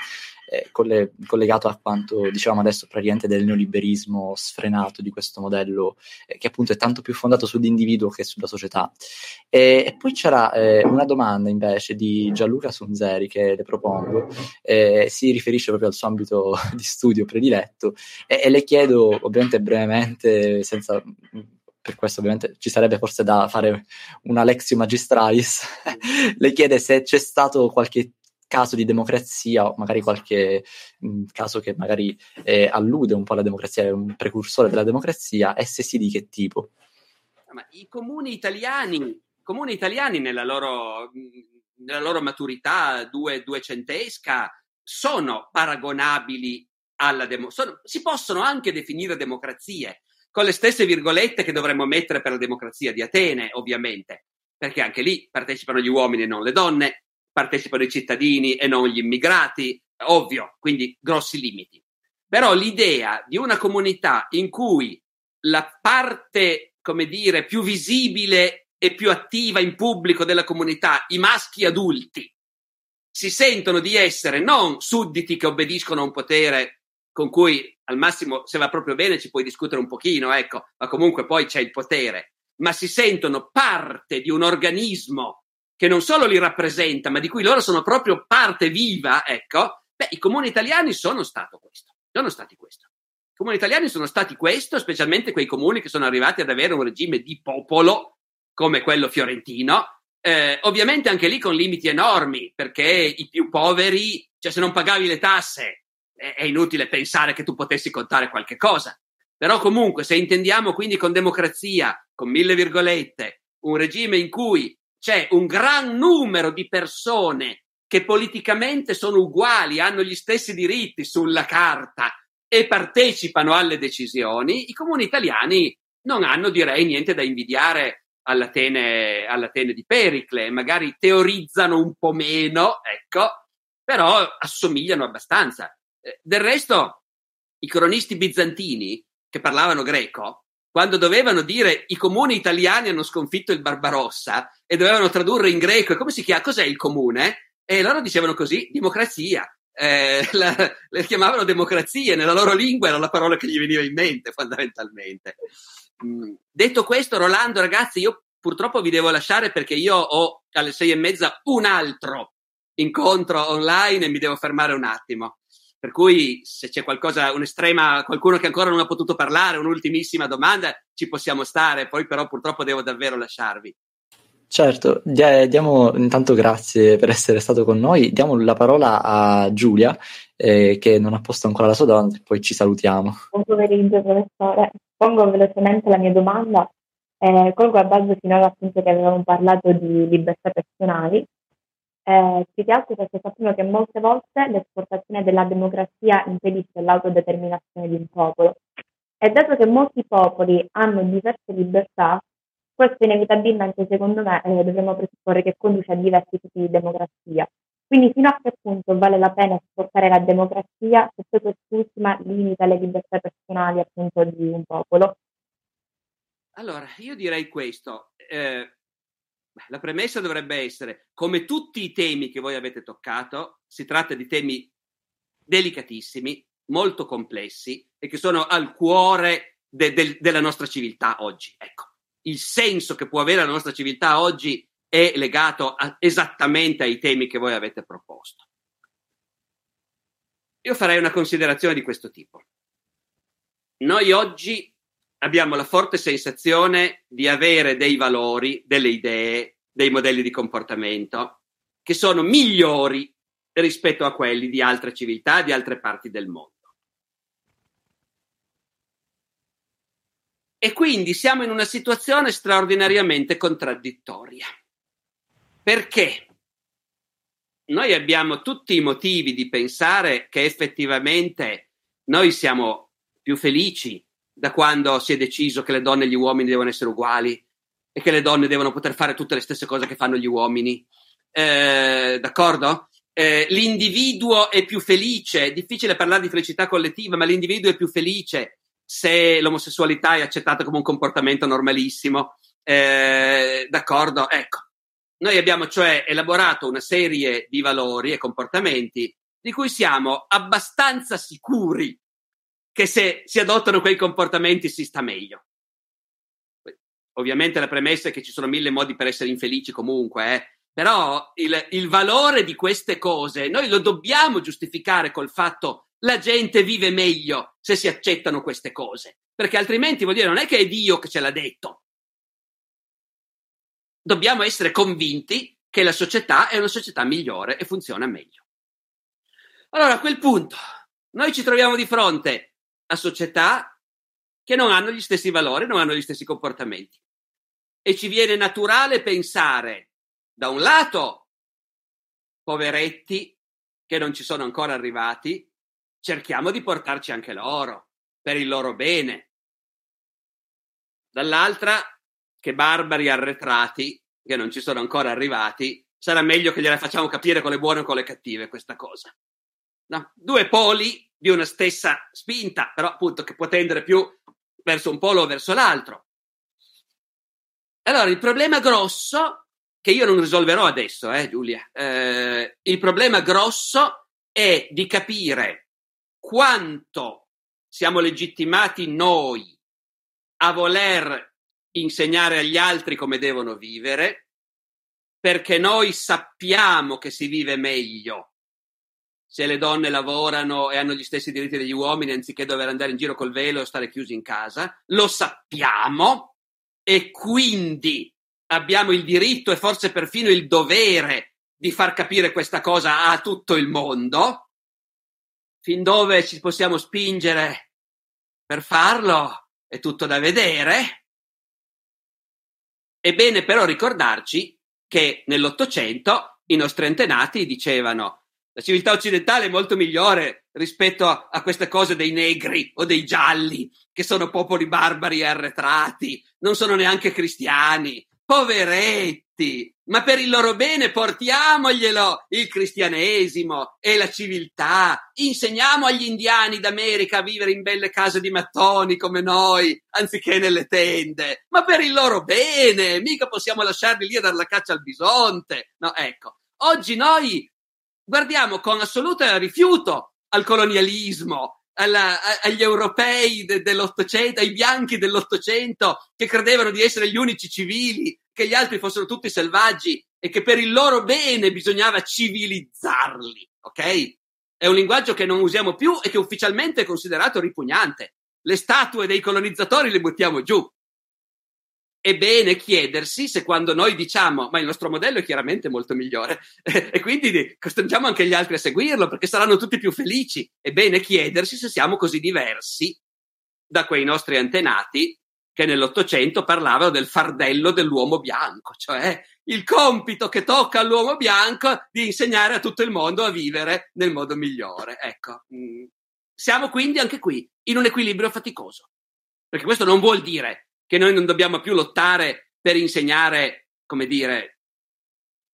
[0.48, 6.38] eh, coll- collegato a quanto dicevamo adesso praticamente del neoliberismo sfrenato di questo modello eh,
[6.38, 8.90] che appunto è tanto più fondato sull'individuo che sulla società.
[9.48, 14.28] E, e poi c'era eh, una domanda invece di Gianluca Sunzeri che le propongo,
[14.62, 17.94] eh, si riferisce proprio al suo ambito di studio prediletto
[18.26, 21.02] e, e le chiedo ovviamente brevemente senza
[21.86, 23.84] per questo ovviamente ci sarebbe forse da fare
[24.22, 25.62] una lexio magistralis,
[26.36, 28.14] le chiede se c'è stato qualche
[28.46, 30.64] caso di democrazia, magari qualche
[30.98, 34.84] mh, mm, caso che magari eh, allude un po' alla democrazia, è un precursore della
[34.84, 36.70] democrazia, e se sì di che tipo?
[37.52, 41.10] Ma I comuni italiani, comuni italiani nella loro,
[41.76, 44.50] nella loro maturità due, duecentesca
[44.82, 51.86] sono paragonabili alla democrazia, si possono anche definire democrazie, con le stesse virgolette che dovremmo
[51.86, 54.26] mettere per la democrazia di Atene, ovviamente,
[54.56, 57.05] perché anche lì partecipano gli uomini e non le donne,
[57.36, 61.84] partecipano i cittadini e non gli immigrati, ovvio, quindi grossi limiti.
[62.26, 64.98] Però l'idea di una comunità in cui
[65.40, 71.66] la parte, come dire, più visibile e più attiva in pubblico della comunità, i maschi
[71.66, 72.34] adulti,
[73.10, 76.80] si sentono di essere non sudditi che obbediscono a un potere
[77.12, 80.88] con cui al massimo, se va proprio bene, ci puoi discutere un pochino, ecco, ma
[80.88, 82.32] comunque poi c'è il potere,
[82.62, 85.42] ma si sentono parte di un organismo
[85.76, 90.08] che non solo li rappresenta, ma di cui loro sono proprio parte viva, ecco, beh,
[90.10, 92.86] i comuni italiani sono stato questo, sono stati questo.
[93.32, 96.82] I comuni italiani sono stati questo, specialmente quei comuni che sono arrivati ad avere un
[96.82, 98.16] regime di popolo
[98.54, 99.84] come quello fiorentino,
[100.22, 105.06] eh, ovviamente anche lì con limiti enormi, perché i più poveri, cioè se non pagavi
[105.06, 105.84] le tasse
[106.16, 108.98] è inutile pensare che tu potessi contare qualche cosa.
[109.36, 114.74] Però comunque, se intendiamo quindi con democrazia, con mille virgolette, un regime in cui
[115.06, 121.44] c'è un gran numero di persone che politicamente sono uguali, hanno gli stessi diritti sulla
[121.44, 122.12] carta
[122.48, 125.72] e partecipano alle decisioni, i comuni italiani
[126.08, 132.80] non hanno, direi, niente da invidiare all'Atene, all'Atene di Pericle, magari teorizzano un po' meno,
[132.82, 133.28] ecco,
[133.84, 135.72] però assomigliano abbastanza.
[136.00, 137.04] Eh, del resto,
[137.60, 140.45] i cronisti bizantini che parlavano greco,
[140.76, 145.96] quando dovevano dire i comuni italiani hanno sconfitto il Barbarossa e dovevano tradurre in greco,
[145.96, 146.42] come si chiama?
[146.42, 147.54] Cos'è il comune?
[147.64, 149.50] E loro dicevano così, democrazia.
[149.72, 150.54] Eh, la,
[150.90, 155.36] le chiamavano democrazia, nella loro lingua era la parola che gli veniva in mente fondamentalmente.
[156.04, 156.34] Mm.
[156.50, 160.96] Detto questo, Rolando, ragazzi, io purtroppo vi devo lasciare perché io ho alle sei e
[160.96, 162.34] mezza un altro
[162.74, 165.38] incontro online e mi devo fermare un attimo.
[165.78, 170.74] Per cui se c'è qualcosa, un'estrema, qualcuno che ancora non ha potuto parlare, un'ultimissima domanda,
[170.94, 173.74] ci possiamo stare, poi però purtroppo devo davvero lasciarvi.
[174.48, 178.12] Certo, diamo intanto grazie per essere stato con noi.
[178.12, 179.96] Diamo la parola a Giulia,
[180.36, 183.12] eh, che non ha posto ancora la sua domanda, e poi ci salutiamo.
[183.30, 184.70] Buon pomeriggio, professore.
[184.96, 186.70] Pongo velocemente la mia domanda.
[187.18, 191.24] Eh, colgo a base finora appunto che avevamo parlato di libertà personali
[192.08, 197.96] eh, più che altro perché sappiamo che molte volte l'esportazione della democrazia impedisce l'autodeterminazione di
[197.96, 198.54] un popolo.
[199.18, 202.22] E dato che molti popoli hanno diverse libertà,
[202.74, 207.48] questo inevitabilmente, secondo me, eh, dobbiamo presupporre che conduce a diversi tipi di democrazia.
[207.88, 212.66] Quindi fino a che punto vale la pena esportare la democrazia se poi quest'ultima limita
[212.66, 215.16] le libertà personali appunto di un popolo?
[216.58, 218.10] Allora, io direi questo.
[218.16, 218.75] Eh,
[219.68, 224.26] la premessa dovrebbe essere, come tutti i temi che voi avete toccato, si tratta di
[224.26, 224.70] temi
[225.38, 231.54] delicatissimi, molto complessi e che sono al cuore de- de- della nostra civiltà oggi.
[231.56, 236.98] Ecco, il senso che può avere la nostra civiltà oggi è legato a- esattamente ai
[236.98, 238.48] temi che voi avete proposto.
[240.62, 242.42] Io farei una considerazione di questo tipo.
[243.78, 244.74] Noi oggi
[245.18, 251.40] abbiamo la forte sensazione di avere dei valori, delle idee, dei modelli di comportamento
[251.82, 253.12] che sono migliori
[253.52, 256.54] rispetto a quelli di altre civiltà, di altre parti del mondo.
[260.58, 264.46] E quindi siamo in una situazione straordinariamente contraddittoria.
[265.62, 266.26] Perché?
[267.66, 271.70] Noi abbiamo tutti i motivi di pensare che effettivamente
[272.04, 272.90] noi siamo
[273.22, 274.05] più felici
[274.38, 277.42] da quando si è deciso che le donne e gli uomini devono essere uguali
[277.90, 280.86] e che le donne devono poter fare tutte le stesse cose che fanno gli uomini.
[281.30, 282.90] Eh, d'accordo?
[283.14, 287.88] Eh, l'individuo è più felice, è difficile parlare di felicità collettiva, ma l'individuo è più
[287.88, 292.36] felice se l'omosessualità è accettata come un comportamento normalissimo.
[292.62, 294.28] Eh, d'accordo?
[294.28, 294.58] Ecco,
[295.18, 301.98] noi abbiamo cioè elaborato una serie di valori e comportamenti di cui siamo abbastanza sicuri
[302.76, 305.46] che se si adottano quei comportamenti si sta meglio.
[307.14, 310.58] Ovviamente la premessa è che ci sono mille modi per essere infelici comunque, eh?
[310.74, 316.62] però il, il valore di queste cose noi lo dobbiamo giustificare col fatto la gente
[316.62, 320.68] vive meglio se si accettano queste cose, perché altrimenti vuol dire non è che è
[320.68, 321.84] Dio che ce l'ha detto.
[324.02, 328.44] Dobbiamo essere convinti che la società è una società migliore e funziona meglio.
[329.70, 330.56] Allora a quel punto
[331.12, 332.50] noi ci troviamo di fronte
[332.86, 333.80] a società
[334.42, 336.98] che non hanno gli stessi valori, non hanno gli stessi comportamenti.
[337.82, 339.90] E ci viene naturale pensare,
[340.32, 341.28] da un lato,
[342.42, 343.36] poveretti
[343.84, 345.50] che non ci sono ancora arrivati,
[346.00, 347.88] cerchiamo di portarci anche loro,
[348.20, 349.30] per il loro bene.
[351.10, 351.80] Dall'altra,
[352.38, 357.40] che barbari arretrati che non ci sono ancora arrivati, sarà meglio che gliela facciamo capire
[357.40, 359.16] con le buone o con le cattive questa cosa.
[359.86, 360.12] No?
[360.14, 364.06] Due poli di una stessa spinta, però appunto che può tendere più
[364.62, 366.06] verso un polo o verso l'altro.
[367.82, 369.46] Allora, il problema grosso,
[369.80, 375.68] che io non risolverò adesso, eh, Giulia, eh, il problema grosso è di capire
[376.18, 377.28] quanto
[377.68, 379.56] siamo legittimati noi
[380.38, 381.34] a voler
[381.72, 384.28] insegnare agli altri come devono vivere,
[385.20, 388.32] perché noi sappiamo che si vive meglio
[389.26, 392.96] se le donne lavorano e hanno gli stessi diritti degli uomini anziché dover andare in
[392.96, 396.36] giro col velo o stare chiusi in casa, lo sappiamo
[396.82, 398.12] e quindi
[398.52, 403.54] abbiamo il diritto e forse perfino il dovere di far capire questa cosa a tutto
[403.54, 404.50] il mondo.
[405.60, 407.72] fin dove ci possiamo spingere
[408.44, 411.06] per farlo è tutto da vedere.
[413.00, 414.56] È bene però ricordarci
[414.86, 418.25] che nell'Ottocento i nostri antenati dicevano
[418.56, 423.04] la civiltà occidentale è molto migliore rispetto a, a, queste cose dei negri o dei
[423.04, 428.04] gialli, che sono popoli barbari e arretrati, non sono neanche cristiani.
[428.24, 429.70] Poveretti!
[429.88, 435.10] Ma per il loro bene portiamoglielo il cristianesimo e la civiltà.
[435.12, 440.64] Insegniamo agli indiani d'America a vivere in belle case di mattoni come noi, anziché nelle
[440.64, 441.44] tende.
[441.50, 445.74] Ma per il loro bene, mica possiamo lasciarli lì a dar la caccia al bisonte.
[445.76, 446.38] No, ecco.
[446.60, 447.46] Oggi noi
[448.06, 456.26] guardiamo con assoluto rifiuto al colonialismo, alla, agli europei de, dell'Ottocento, ai bianchi dell'Ottocento che
[456.26, 460.58] credevano di essere gli unici civili, che gli altri fossero tutti selvaggi e che per
[460.58, 464.16] il loro bene bisognava civilizzarli, ok?
[464.56, 468.14] È un linguaggio che non usiamo più e che ufficialmente è considerato ripugnante.
[468.40, 470.66] Le statue dei colonizzatori le buttiamo giù
[472.06, 476.38] è bene chiedersi se quando noi diciamo ma il nostro modello è chiaramente molto migliore
[476.62, 481.00] e quindi costringiamo anche gli altri a seguirlo perché saranno tutti più felici, è bene
[481.00, 482.96] chiedersi se siamo così diversi
[483.66, 485.18] da quei nostri antenati
[485.52, 492.06] che nell'Ottocento parlavano del fardello dell'uomo bianco, cioè il compito che tocca all'uomo bianco di
[492.06, 494.96] insegnare a tutto il mondo a vivere nel modo migliore.
[495.00, 495.86] Ecco, mm,
[496.32, 498.90] siamo quindi anche qui in un equilibrio faticoso,
[499.48, 504.60] perché questo non vuol dire che noi non dobbiamo più lottare per insegnare, come dire,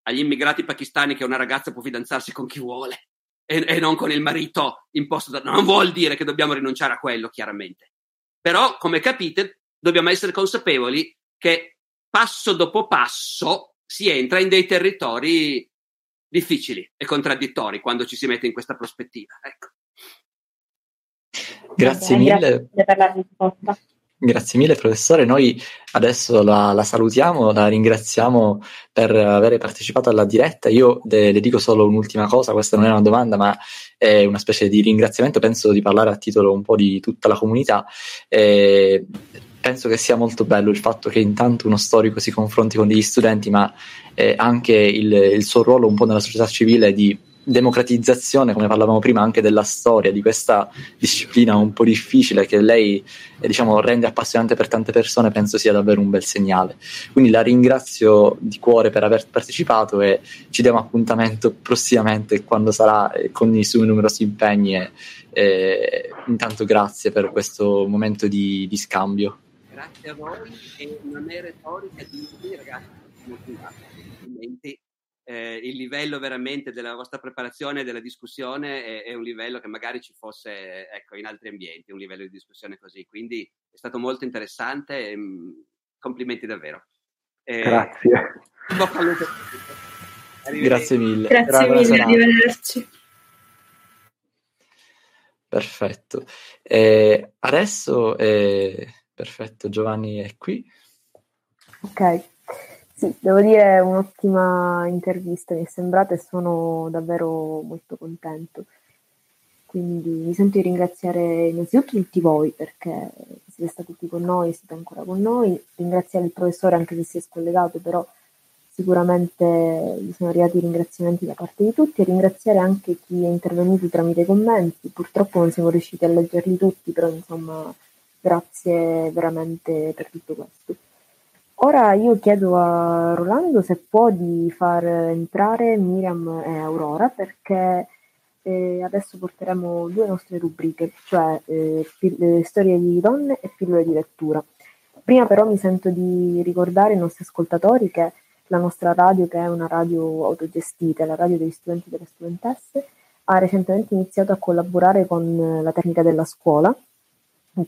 [0.03, 3.09] agli immigrati pakistani che una ragazza può fidanzarsi con chi vuole
[3.45, 5.41] e, e non con il marito imposto da...
[5.41, 7.93] Non vuol dire che dobbiamo rinunciare a quello, chiaramente.
[8.41, 11.78] Però, come capite, dobbiamo essere consapevoli che
[12.09, 15.68] passo dopo passo si entra in dei territori
[16.28, 19.39] difficili e contraddittori quando ci si mette in questa prospettiva.
[19.43, 19.68] Ecco.
[21.76, 22.68] Grazie mille.
[22.72, 23.78] Grazie per la risposta.
[24.25, 25.61] Grazie mille professore, noi
[25.95, 28.62] adesso la, la, salutiamo, la ringraziamo
[28.93, 30.68] per aver partecipato alla diretta.
[30.68, 33.53] Io le, le, dico solo un'ultima cosa, questa non è una domanda ma
[33.99, 37.35] è una specie di ringraziamento, penso di parlare a titolo un po' di tutta la
[37.35, 37.85] comunità.
[38.29, 39.05] Eh,
[39.61, 43.03] penso che sia molto bello il fatto che intanto uno storico si confronti con degli
[43.03, 43.75] studenti ma
[44.14, 48.99] eh, anche il, il suo ruolo un po' nella società civile di democratizzazione, come parlavamo
[48.99, 53.03] prima, anche della storia, di questa disciplina un po' difficile che lei
[53.40, 56.76] eh, diciamo, rende appassionante per tante persone, penso sia davvero un bel segnale.
[57.12, 60.20] Quindi la ringrazio di cuore per aver partecipato e
[60.51, 64.76] ci diamo appuntamento prossimamente quando sarà eh, con i suoi numerosi impegni.
[64.76, 64.90] E,
[65.32, 69.38] eh, intanto grazie per questo momento di, di scambio.
[69.70, 70.38] Grazie a voi
[70.76, 72.86] e non è retorica di ragazzi,
[73.24, 74.78] complimenti
[75.25, 79.68] eh, il livello veramente della vostra preparazione e della discussione è, è, un livello che
[79.68, 83.07] magari ci fosse ecco, in altri ambienti, un livello di discussione così.
[83.07, 85.51] Quindi è stato molto interessante e mh, mm,
[85.99, 86.87] complimenti davvero.
[87.45, 88.33] Eh, Grazie.
[90.61, 91.29] Grazie mille.
[91.29, 92.89] Grazie mille, arrivederci.
[95.49, 96.25] Perfetto.
[96.62, 100.64] Eh, adesso, eh, perfetto, Giovanni è qui.
[101.83, 102.25] Ok.
[103.03, 108.66] Sì, devo dire un'ottima intervista, mi è sembrata e sono davvero molto contento.
[109.66, 113.11] Quindi mi sento di ringraziare innanzitutto tutti voi perché
[113.53, 117.18] siete stati qui con noi, siete ancora con noi, ringraziare il professore anche se si
[117.18, 118.07] è scollegato, però
[118.70, 123.88] sicuramente mi sono arrivati ringraziamenti da parte di tutti e ringraziare anche chi è intervenuto
[123.88, 124.91] tramite i commenti.
[124.91, 127.74] Purtroppo non siamo riusciti a leggerli tutti, però insomma
[128.20, 130.82] grazie veramente per tutto questo.
[131.64, 137.87] Ora io chiedo a Rolando se può di far entrare Miriam e Aurora perché
[138.43, 143.93] eh, adesso porteremo due nostre rubriche, cioè eh, pill- storie di donne e pillole di
[143.93, 144.43] lettura.
[145.05, 148.13] Prima però mi sento di ricordare ai nostri ascoltatori che
[148.49, 152.89] la nostra radio, che è una radio autogestita, la radio degli studenti e delle studentesse,
[153.26, 156.76] ha recentemente iniziato a collaborare con la tecnica della scuola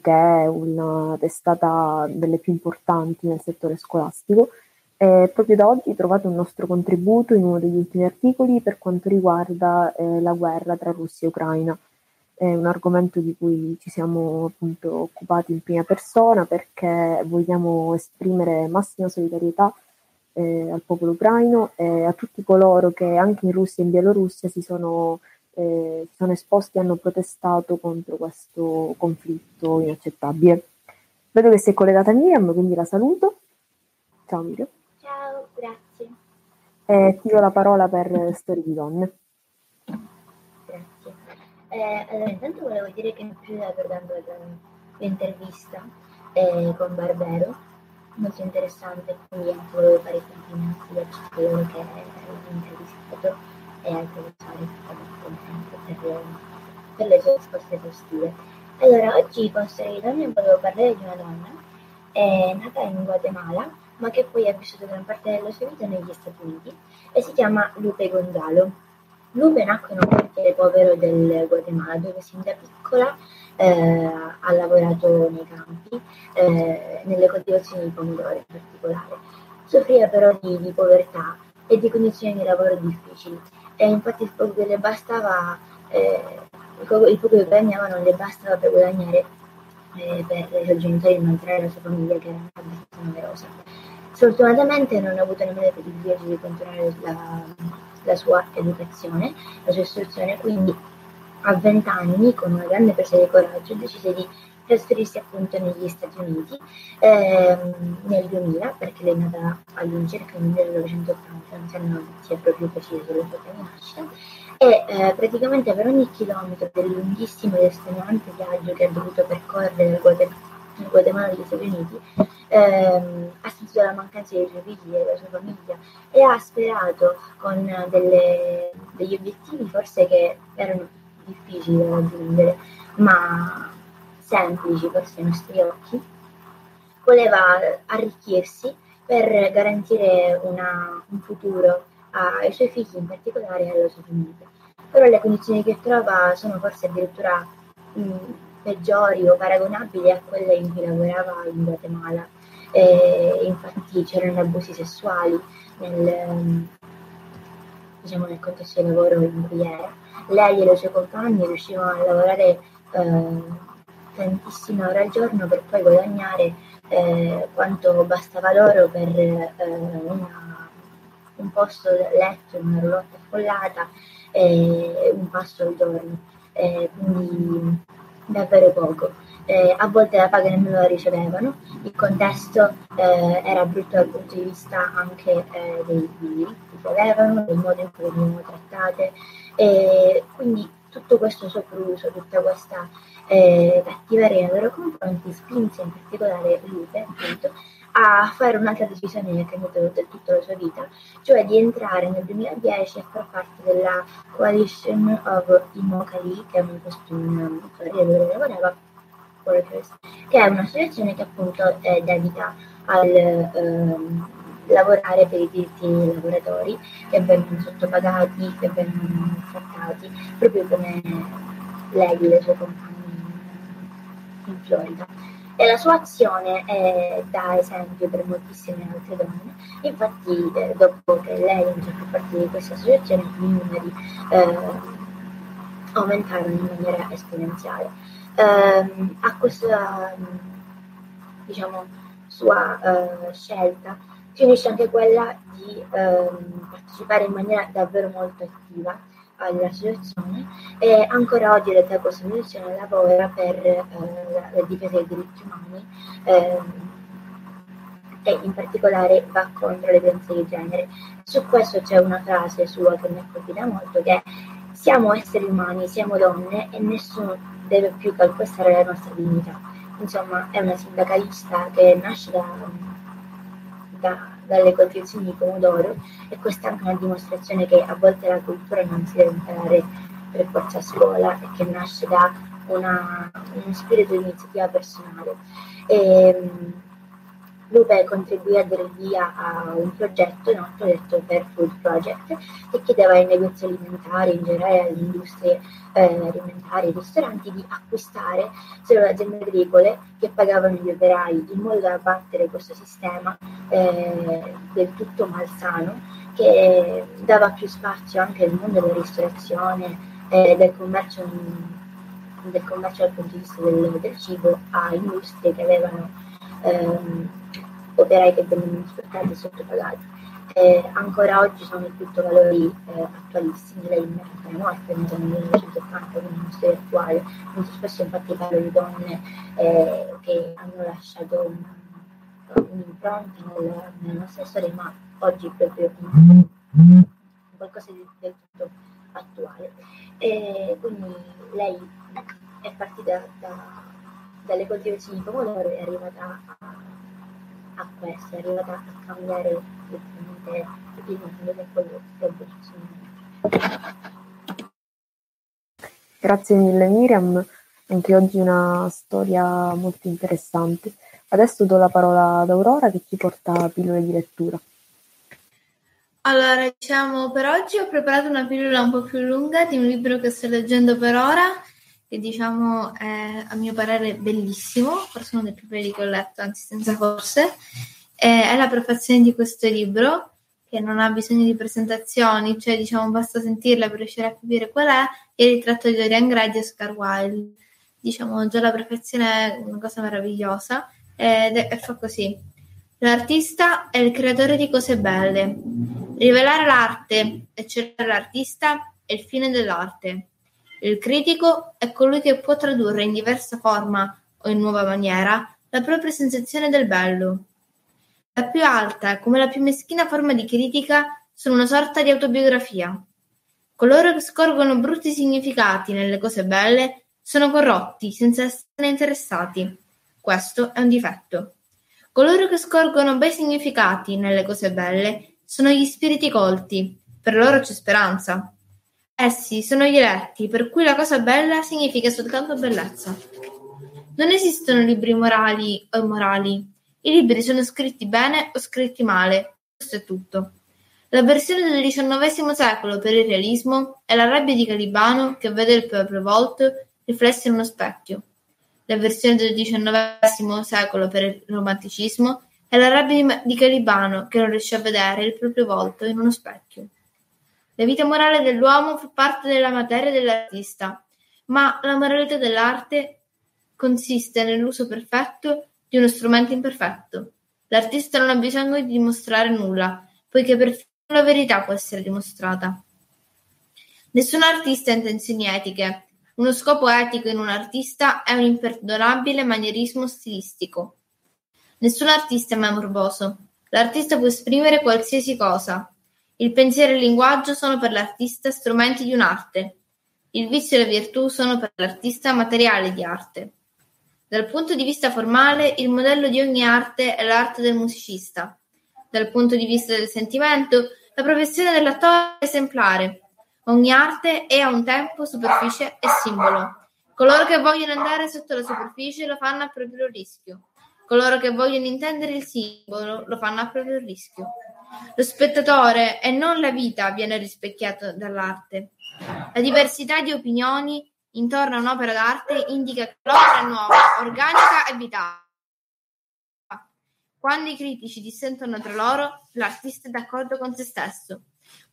[0.00, 4.50] che è una testata delle più importanti nel settore scolastico.
[4.96, 9.08] E proprio da oggi trovate un nostro contributo in uno degli ultimi articoli per quanto
[9.08, 11.76] riguarda eh, la guerra tra Russia e Ucraina.
[12.36, 18.66] È un argomento di cui ci siamo appunto occupati in prima persona perché vogliamo esprimere
[18.66, 19.72] massima solidarietà
[20.34, 24.48] eh, al popolo ucraino e a tutti coloro che anche in Russia e in Bielorussia
[24.48, 30.68] si sono eh, si sono esposti e hanno protestato contro questo conflitto inaccettabile.
[31.30, 33.40] Vedo che sei collegata a Miriam, quindi la saluto.
[34.26, 34.68] Ciao Miriam.
[35.00, 36.08] Ciao, grazie.
[36.86, 39.12] E ti do la parola per Storie di Donne.
[39.84, 41.14] Grazie.
[41.68, 44.14] Eh, allora, intanto volevo dire che mi è piaciuta guardando
[44.98, 45.84] l'intervista
[46.34, 47.54] eh, con Barbero,
[48.16, 53.53] molto interessante, quindi anche volevo fare i complimenti a coloro che hanno intervistato
[53.84, 56.22] e al professore che è stato contento per,
[56.96, 58.32] per le sue risposte esaustive.
[58.78, 61.62] Allora, oggi con Storia di Donne volevo parlare di una donna
[62.10, 66.12] è nata in Guatemala, ma che poi ha vissuto gran parte della sua vita negli
[66.12, 66.74] Stati Uniti
[67.12, 68.70] e si chiama Lupe Gonzalo.
[69.32, 73.16] Lupe nacque in un quartiere povero del Guatemala dove sin da piccola
[73.56, 76.00] eh, ha lavorato nei campi,
[76.34, 79.16] eh, nelle coltivazioni di pomodori in particolare.
[79.64, 81.36] Soffriva però di, di povertà
[81.66, 83.40] e di condizioni di lavoro difficili
[83.76, 86.22] e infatti il poco che le bastava, eh,
[86.80, 89.24] il poco che guadagnava non le bastava per guadagnare
[89.96, 93.46] eh, per i genitori di mantenere la sua famiglia che era abbastanza numerosa.
[94.12, 97.42] Sfortunatamente non ha avuto nemmeno il privilegio di continuare la,
[98.04, 99.34] la sua educazione,
[99.64, 100.74] la sua istruzione, quindi
[101.46, 104.26] a 20 anni, con una grande presa di coraggio, decise di
[104.66, 106.58] trasferirsi appunto negli Stati Uniti
[106.98, 113.04] ehm, nel 2000, perché lei è nata all'incirca nel 1980, non si notizie proprio precise
[113.06, 114.08] sulla sua nascita,
[114.56, 119.90] e eh, praticamente per ogni chilometro del lunghissimo ed estenuante viaggio che ha dovuto percorrere
[119.90, 120.36] dal Guatemala,
[120.90, 122.00] Guatemala agli Stati Uniti,
[122.48, 125.78] ehm, ha sentito la mancanza dei suoi figli e della sua famiglia
[126.10, 130.88] e ha sperato con delle, degli obiettivi forse che erano
[131.24, 132.56] difficili da raggiungere,
[132.96, 133.73] ma
[134.34, 136.02] semplici forse ai nostri occhi,
[137.04, 137.38] voleva
[137.86, 138.74] arricchirsi
[139.06, 144.46] per garantire una, un futuro ai suoi figli in particolare alla sua famiglia.
[144.90, 147.46] Però le condizioni che trova sono forse addirittura
[147.92, 148.12] mh,
[148.62, 152.26] peggiori o paragonabili a quelle in cui lavorava in Guatemala.
[152.70, 155.40] E infatti c'erano abusi sessuali
[155.78, 156.66] nel,
[158.02, 159.92] diciamo, nel contesto di lavoro in cui era.
[160.28, 162.60] Lei e le sue compagne riuscivano a lavorare
[162.92, 163.42] eh,
[164.14, 166.54] tantissime ore al giorno per poi guadagnare
[166.88, 169.52] eh, quanto bastava loro per eh,
[170.04, 170.68] una,
[171.36, 173.88] un posto letto una roulotte affollata
[174.30, 176.18] e un pasto al giorno,
[176.52, 177.78] eh, quindi
[178.26, 179.12] davvero poco.
[179.46, 184.34] Eh, a volte la paga nemmeno la ricevevano, il contesto eh, era brutto dal punto
[184.34, 189.12] di vista anche eh, dei diritti che avevano, del modo in cui venivano trattate
[189.54, 192.88] e quindi tutto questo sopruso, tutta questa
[193.26, 197.52] eh, cattiveria nei loro confronti spinse in particolare Lupe appunto,
[197.96, 200.86] a fare un'altra decisione che ha cambiato del tutto la sua vita,
[201.22, 206.80] cioè di entrare nel 2010 a far parte della Coalition of Immokalee, che è un
[206.82, 208.74] costume dove lavorava,
[210.28, 212.54] che è un'associazione che appunto è dedita
[212.86, 214.28] al ehm,
[214.66, 216.78] lavorare per i diritti dei lavoratori
[217.10, 221.00] che vengono sottopagati, che vengono trattati, proprio come
[221.90, 222.93] lei e le sue compagne
[224.46, 225.06] in Florida
[225.56, 229.54] e la sua azione è da esempio per moltissime altre donne.
[229.82, 233.92] Infatti, eh, dopo che lei entra a parte di questa associazione, i numeri
[234.30, 234.58] eh,
[235.92, 237.90] aumentarono in maniera esponenziale.
[238.34, 240.16] Eh, a questa
[241.44, 241.84] diciamo,
[242.26, 243.96] sua eh, scelta
[244.32, 248.98] si unisce anche quella di ehm, partecipare in maniera davvero molto attiva
[249.46, 250.46] all'associazione
[250.78, 253.84] e ancora oggi in realtà questa associazione lavora per eh,
[254.54, 255.86] la, difesa dei diritti umani
[256.24, 256.58] eh,
[258.22, 260.88] e in particolare va contro le violenze di genere.
[261.24, 264.22] Su questo c'è una frase sua che mi ha colpita molto che è
[264.74, 267.36] siamo esseri umani, siamo donne e nessuno
[267.68, 269.58] deve più calpestare la nostra dignità.
[269.98, 272.44] Insomma, è una sindacalista che nasce da,
[274.00, 275.96] da dalle coltivazioni di pomodoro
[276.28, 279.84] e questa è anche una dimostrazione che a volte la cultura non si deve imparare
[280.30, 282.32] per forza a scuola e che nasce da
[282.66, 285.36] una, uno spirito di iniziativa personale.
[285.86, 286.50] E,
[287.74, 292.36] Lupe contribuì a dare via a un progetto, no, progetto per Food Project,
[292.70, 295.60] che chiedeva ai negozi alimentari, in generale alle industrie
[295.92, 298.48] eh, alimentari e ristoranti, di acquistare
[298.84, 303.36] solo aziende agricole che pagavano gli operai, in modo da abbattere questo sistema
[303.68, 310.72] eh, del tutto malsano che dava più spazio anche al mondo della ristorazione e del
[310.76, 311.28] commercio,
[312.42, 316.08] del commercio dal punto di vista del, del cibo a industrie che avevano
[316.62, 317.42] ehm,
[317.94, 320.12] operai che vengono sfruttati e sottopagati.
[320.56, 324.02] Eh, ancora oggi sono tutto valori eh, attualissimi, lei
[324.46, 329.20] è morta nel 1980, quindi non storia attuale, molto spesso infatti parlo di donne
[329.56, 331.52] eh, che hanno lasciato
[332.54, 333.24] un'impronta
[333.58, 337.04] nel, nella nostra storia, ma oggi proprio in
[337.56, 338.70] qualcosa di del tutto
[339.12, 339.72] attuale.
[340.18, 341.14] E quindi
[341.52, 341.76] lei
[342.60, 343.82] è partita da,
[344.46, 346.93] dalle coltivazioni di pomodoro e è arrivata a,
[347.76, 349.50] a questo, è arrivata a cambiare
[351.16, 353.02] mondo che è quello che è bellissimo.
[356.20, 357.44] Grazie mille Miriam,
[357.88, 360.92] anche oggi una storia molto interessante.
[361.28, 364.58] Adesso do la parola ad Aurora che ci porta pillole di lettura.
[366.26, 370.18] Allora, diciamo, per oggi ho preparato una pillola un po' più lunga di un libro
[370.18, 371.62] che sto leggendo per ora,
[372.08, 376.42] che diciamo è a mio parere bellissimo, forse uno dei più belli che ho letto,
[376.42, 377.56] anzi senza forse.
[378.14, 380.30] È la prefazione di questo libro,
[380.68, 384.88] che non ha bisogno di presentazioni, cioè diciamo basta sentirla per riuscire a capire qual
[384.88, 385.04] è,
[385.36, 387.62] il ritratto di Dorian Gray di Oscar Wilde.
[388.00, 392.36] Diciamo, già la prefazione è una cosa meravigliosa ed è, e fa così.
[392.98, 395.56] L'artista è il creatore di cose belle.
[396.18, 400.28] Rivelare l'arte e cercare l'artista è il fine dell'arte.
[400.80, 405.80] Il critico è colui che può tradurre in diversa forma o in nuova maniera la
[405.80, 407.44] propria sensazione del bello.
[408.34, 413.00] La più alta, come la più meschina forma di critica, sono una sorta di autobiografia.
[413.74, 419.76] Coloro che scorgono brutti significati nelle cose belle sono corrotti senza essere interessati.
[420.20, 421.54] Questo è un difetto.
[422.12, 426.96] Coloro che scorgono bei significati nelle cose belle sono gli spiriti colti.
[427.20, 428.53] Per loro c'è speranza.
[429.16, 433.16] Essi sono gli eletti, per cui la cosa bella significa soltanto bellezza.
[434.16, 436.72] Non esistono libri morali o immorali.
[437.00, 439.54] I libri sono scritti bene o scritti male.
[439.76, 440.52] Questo è tutto.
[441.10, 445.74] La versione del XIX secolo per il realismo è la rabbia di Calibano che vede
[445.74, 446.72] il proprio volto
[447.04, 448.22] riflesso in uno specchio.
[448.86, 454.50] La versione del XIX secolo per il romanticismo è la rabbia di Calibano che non
[454.50, 456.88] riesce a vedere il proprio volto in uno specchio.
[457.76, 461.04] La vita morale dell'uomo fa parte della materia dell'artista,
[461.46, 463.22] ma la moralità dell'arte
[463.74, 467.32] consiste nell'uso perfetto di uno strumento imperfetto.
[467.68, 472.82] L'artista non ha bisogno di dimostrare nulla, poiché perfino la verità può essere dimostrata.
[474.12, 476.06] Nessun artista ha intenzioni etiche.
[476.36, 480.98] Uno scopo etico in un artista è un imperdonabile manierismo stilistico.
[481.78, 483.38] Nessun artista è mai morboso.
[483.70, 485.93] L'artista può esprimere qualsiasi cosa.
[486.36, 489.76] Il pensiero e il linguaggio sono per l'artista strumenti di un'arte.
[490.30, 493.52] Il vizio e la virtù sono per l'artista materiali di arte.
[494.26, 498.58] Dal punto di vista formale, il modello di ogni arte è l'arte del musicista.
[499.08, 503.20] Dal punto di vista del sentimento, la professione dell'attore è esemplare.
[503.66, 506.88] Ogni arte è a un tempo superficie e simbolo.
[507.14, 510.70] Coloro che vogliono andare sotto la superficie lo fanno a proprio rischio.
[511.06, 514.48] Coloro che vogliono intendere il simbolo lo fanno a proprio rischio.
[515.14, 518.92] Lo spettatore e non la vita viene rispecchiato dall'arte.
[519.52, 524.96] La diversità di opinioni intorno a un'opera d'arte indica che l'opera è nuova, organica e
[524.96, 525.42] vitale.
[527.38, 531.42] Quando i critici dissentono tra loro, l'artista è d'accordo con se stesso.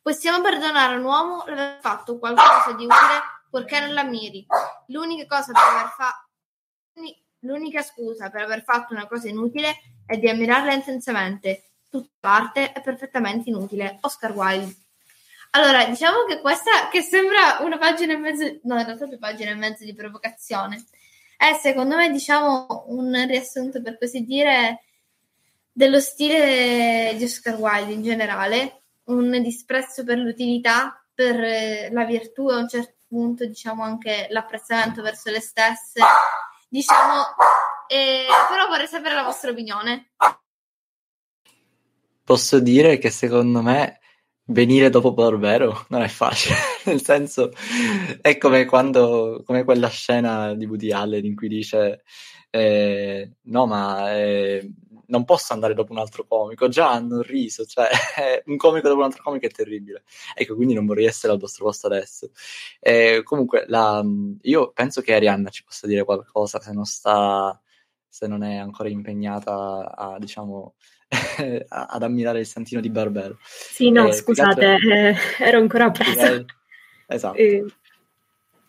[0.00, 3.20] Possiamo perdonare a un uomo l'aver fatto qualcosa di utile
[3.50, 4.46] purché non l'ammiri.
[4.86, 6.30] L'unica cosa per aver fatto
[7.44, 9.74] L'unica scusa per aver fatto una cosa inutile
[10.06, 11.71] è di ammirarla intensamente.
[11.92, 13.98] Tutta l'arte è perfettamente inutile.
[14.00, 14.74] Oscar Wilde.
[15.50, 19.50] Allora, diciamo che questa, che sembra una pagina e mezzo, no, in realtà due pagine
[19.50, 20.82] e mezzo di provocazione,
[21.36, 24.84] è secondo me, diciamo, un riassunto, per così dire,
[25.70, 32.54] dello stile di Oscar Wilde in generale, un disprezzo per l'utilità, per la virtù e
[32.54, 36.00] a un certo punto, diciamo, anche l'apprezzamento verso le stesse.
[36.70, 37.26] Diciamo,
[37.88, 40.12] eh, però vorrei sapere la vostra opinione.
[42.32, 44.00] Posso dire che secondo me
[44.44, 46.54] venire dopo Barbero non è facile,
[46.86, 47.52] nel senso
[48.22, 52.04] è come quando, come quella scena di Woody Allen in cui dice
[52.48, 54.66] eh, no ma eh,
[55.08, 57.90] non posso andare dopo un altro comico, già hanno riso, cioè
[58.46, 60.04] un comico dopo un altro comico è terribile,
[60.34, 62.30] ecco quindi non vorrei essere al vostro posto adesso.
[62.80, 64.02] Eh, comunque la,
[64.40, 67.60] io penso che Arianna ci possa dire qualcosa se non sta,
[68.08, 70.76] se non è ancora impegnata a diciamo
[71.68, 73.38] ad ammirare il santino di Barbero.
[73.42, 76.44] Sì, no, eh, scusate, eh, ero ancora presa.
[77.06, 77.36] Esatto.
[77.36, 77.64] Eh,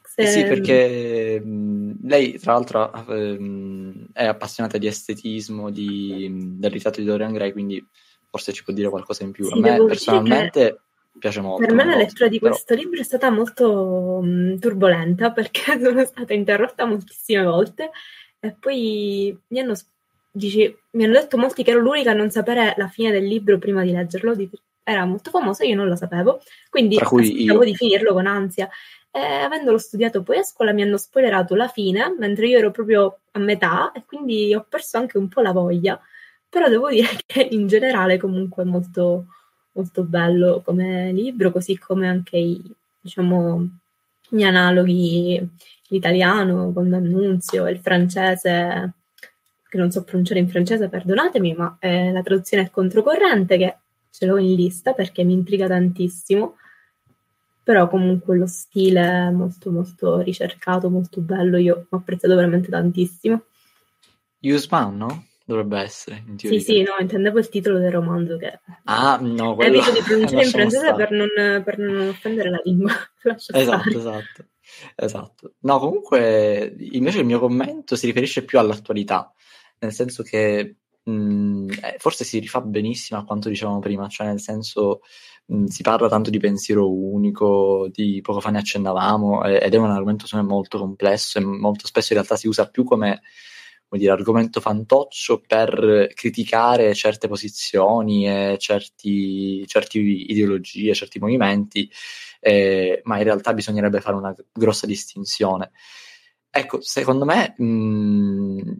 [0.01, 0.27] se...
[0.27, 6.99] sì, perché mh, lei, tra l'altro, mh, è appassionata di estetismo, di, mh, del ritratto
[6.99, 7.85] di Dorian Gray, quindi
[8.29, 9.45] forse ci può dire qualcosa in più.
[9.45, 10.81] Sì, A me personalmente
[11.17, 11.65] piace molto.
[11.65, 12.51] Per me la lettura di però...
[12.51, 14.21] questo libro è stata molto
[14.59, 17.91] turbolenta perché sono stata interrotta moltissime volte
[18.39, 19.73] e poi mi hanno
[20.35, 23.59] dici, mi hanno detto molti che ero l'unica a non sapere la fine del libro
[23.59, 24.35] prima di leggerlo,
[24.83, 27.63] era molto famoso, io non lo sapevo, quindi aspettavo io.
[27.63, 28.69] di finirlo con ansia.
[29.11, 33.19] e avendolo studiato poi a scuola mi hanno spoilerato la fine, mentre io ero proprio
[33.31, 35.99] a metà e quindi ho perso anche un po' la voglia.
[36.49, 39.27] Però devo dire che in generale comunque è molto,
[39.73, 42.61] molto bello come libro, così come anche i,
[42.99, 43.67] diciamo,
[44.29, 45.39] gli analoghi,
[45.89, 48.93] l'italiano con D'Annunzio il francese,
[49.73, 53.77] che non so pronunciare in francese, perdonatemi, ma è la traduzione è controcorrente che
[54.11, 56.57] ce l'ho in lista perché mi intriga tantissimo
[57.63, 63.45] però comunque lo stile è molto molto ricercato, molto bello, io ho apprezzato veramente tantissimo.
[64.41, 65.27] Usman, no?
[65.45, 68.59] Dovrebbe essere, in Sì, sì, no, intendevo il titolo del romanzo che...
[68.83, 69.77] Ah, no, quello...
[69.77, 71.29] Evito di pronunciare in francese per non,
[71.63, 72.91] per non, offendere la lingua.
[73.53, 74.45] esatto, esatto,
[74.95, 75.53] esatto.
[75.59, 79.33] No, comunque, invece il mio commento si riferisce più all'attualità,
[79.79, 84.27] nel senso che mh, mm, eh, forse si rifà benissimo a quanto dicevamo prima, cioè
[84.27, 85.01] nel senso
[85.47, 89.89] mh, si parla tanto di pensiero unico, di poco fa ne accennavamo, ed è un
[89.91, 93.21] argomento me molto complesso e molto spesso in realtà si usa più come,
[93.87, 101.89] come dire, argomento fantoccio per criticare certe posizioni e certi, certe ideologie, certi movimenti,
[102.39, 105.71] eh, ma in realtà bisognerebbe fare una grossa distinzione.
[106.49, 108.71] Ecco, secondo me mh,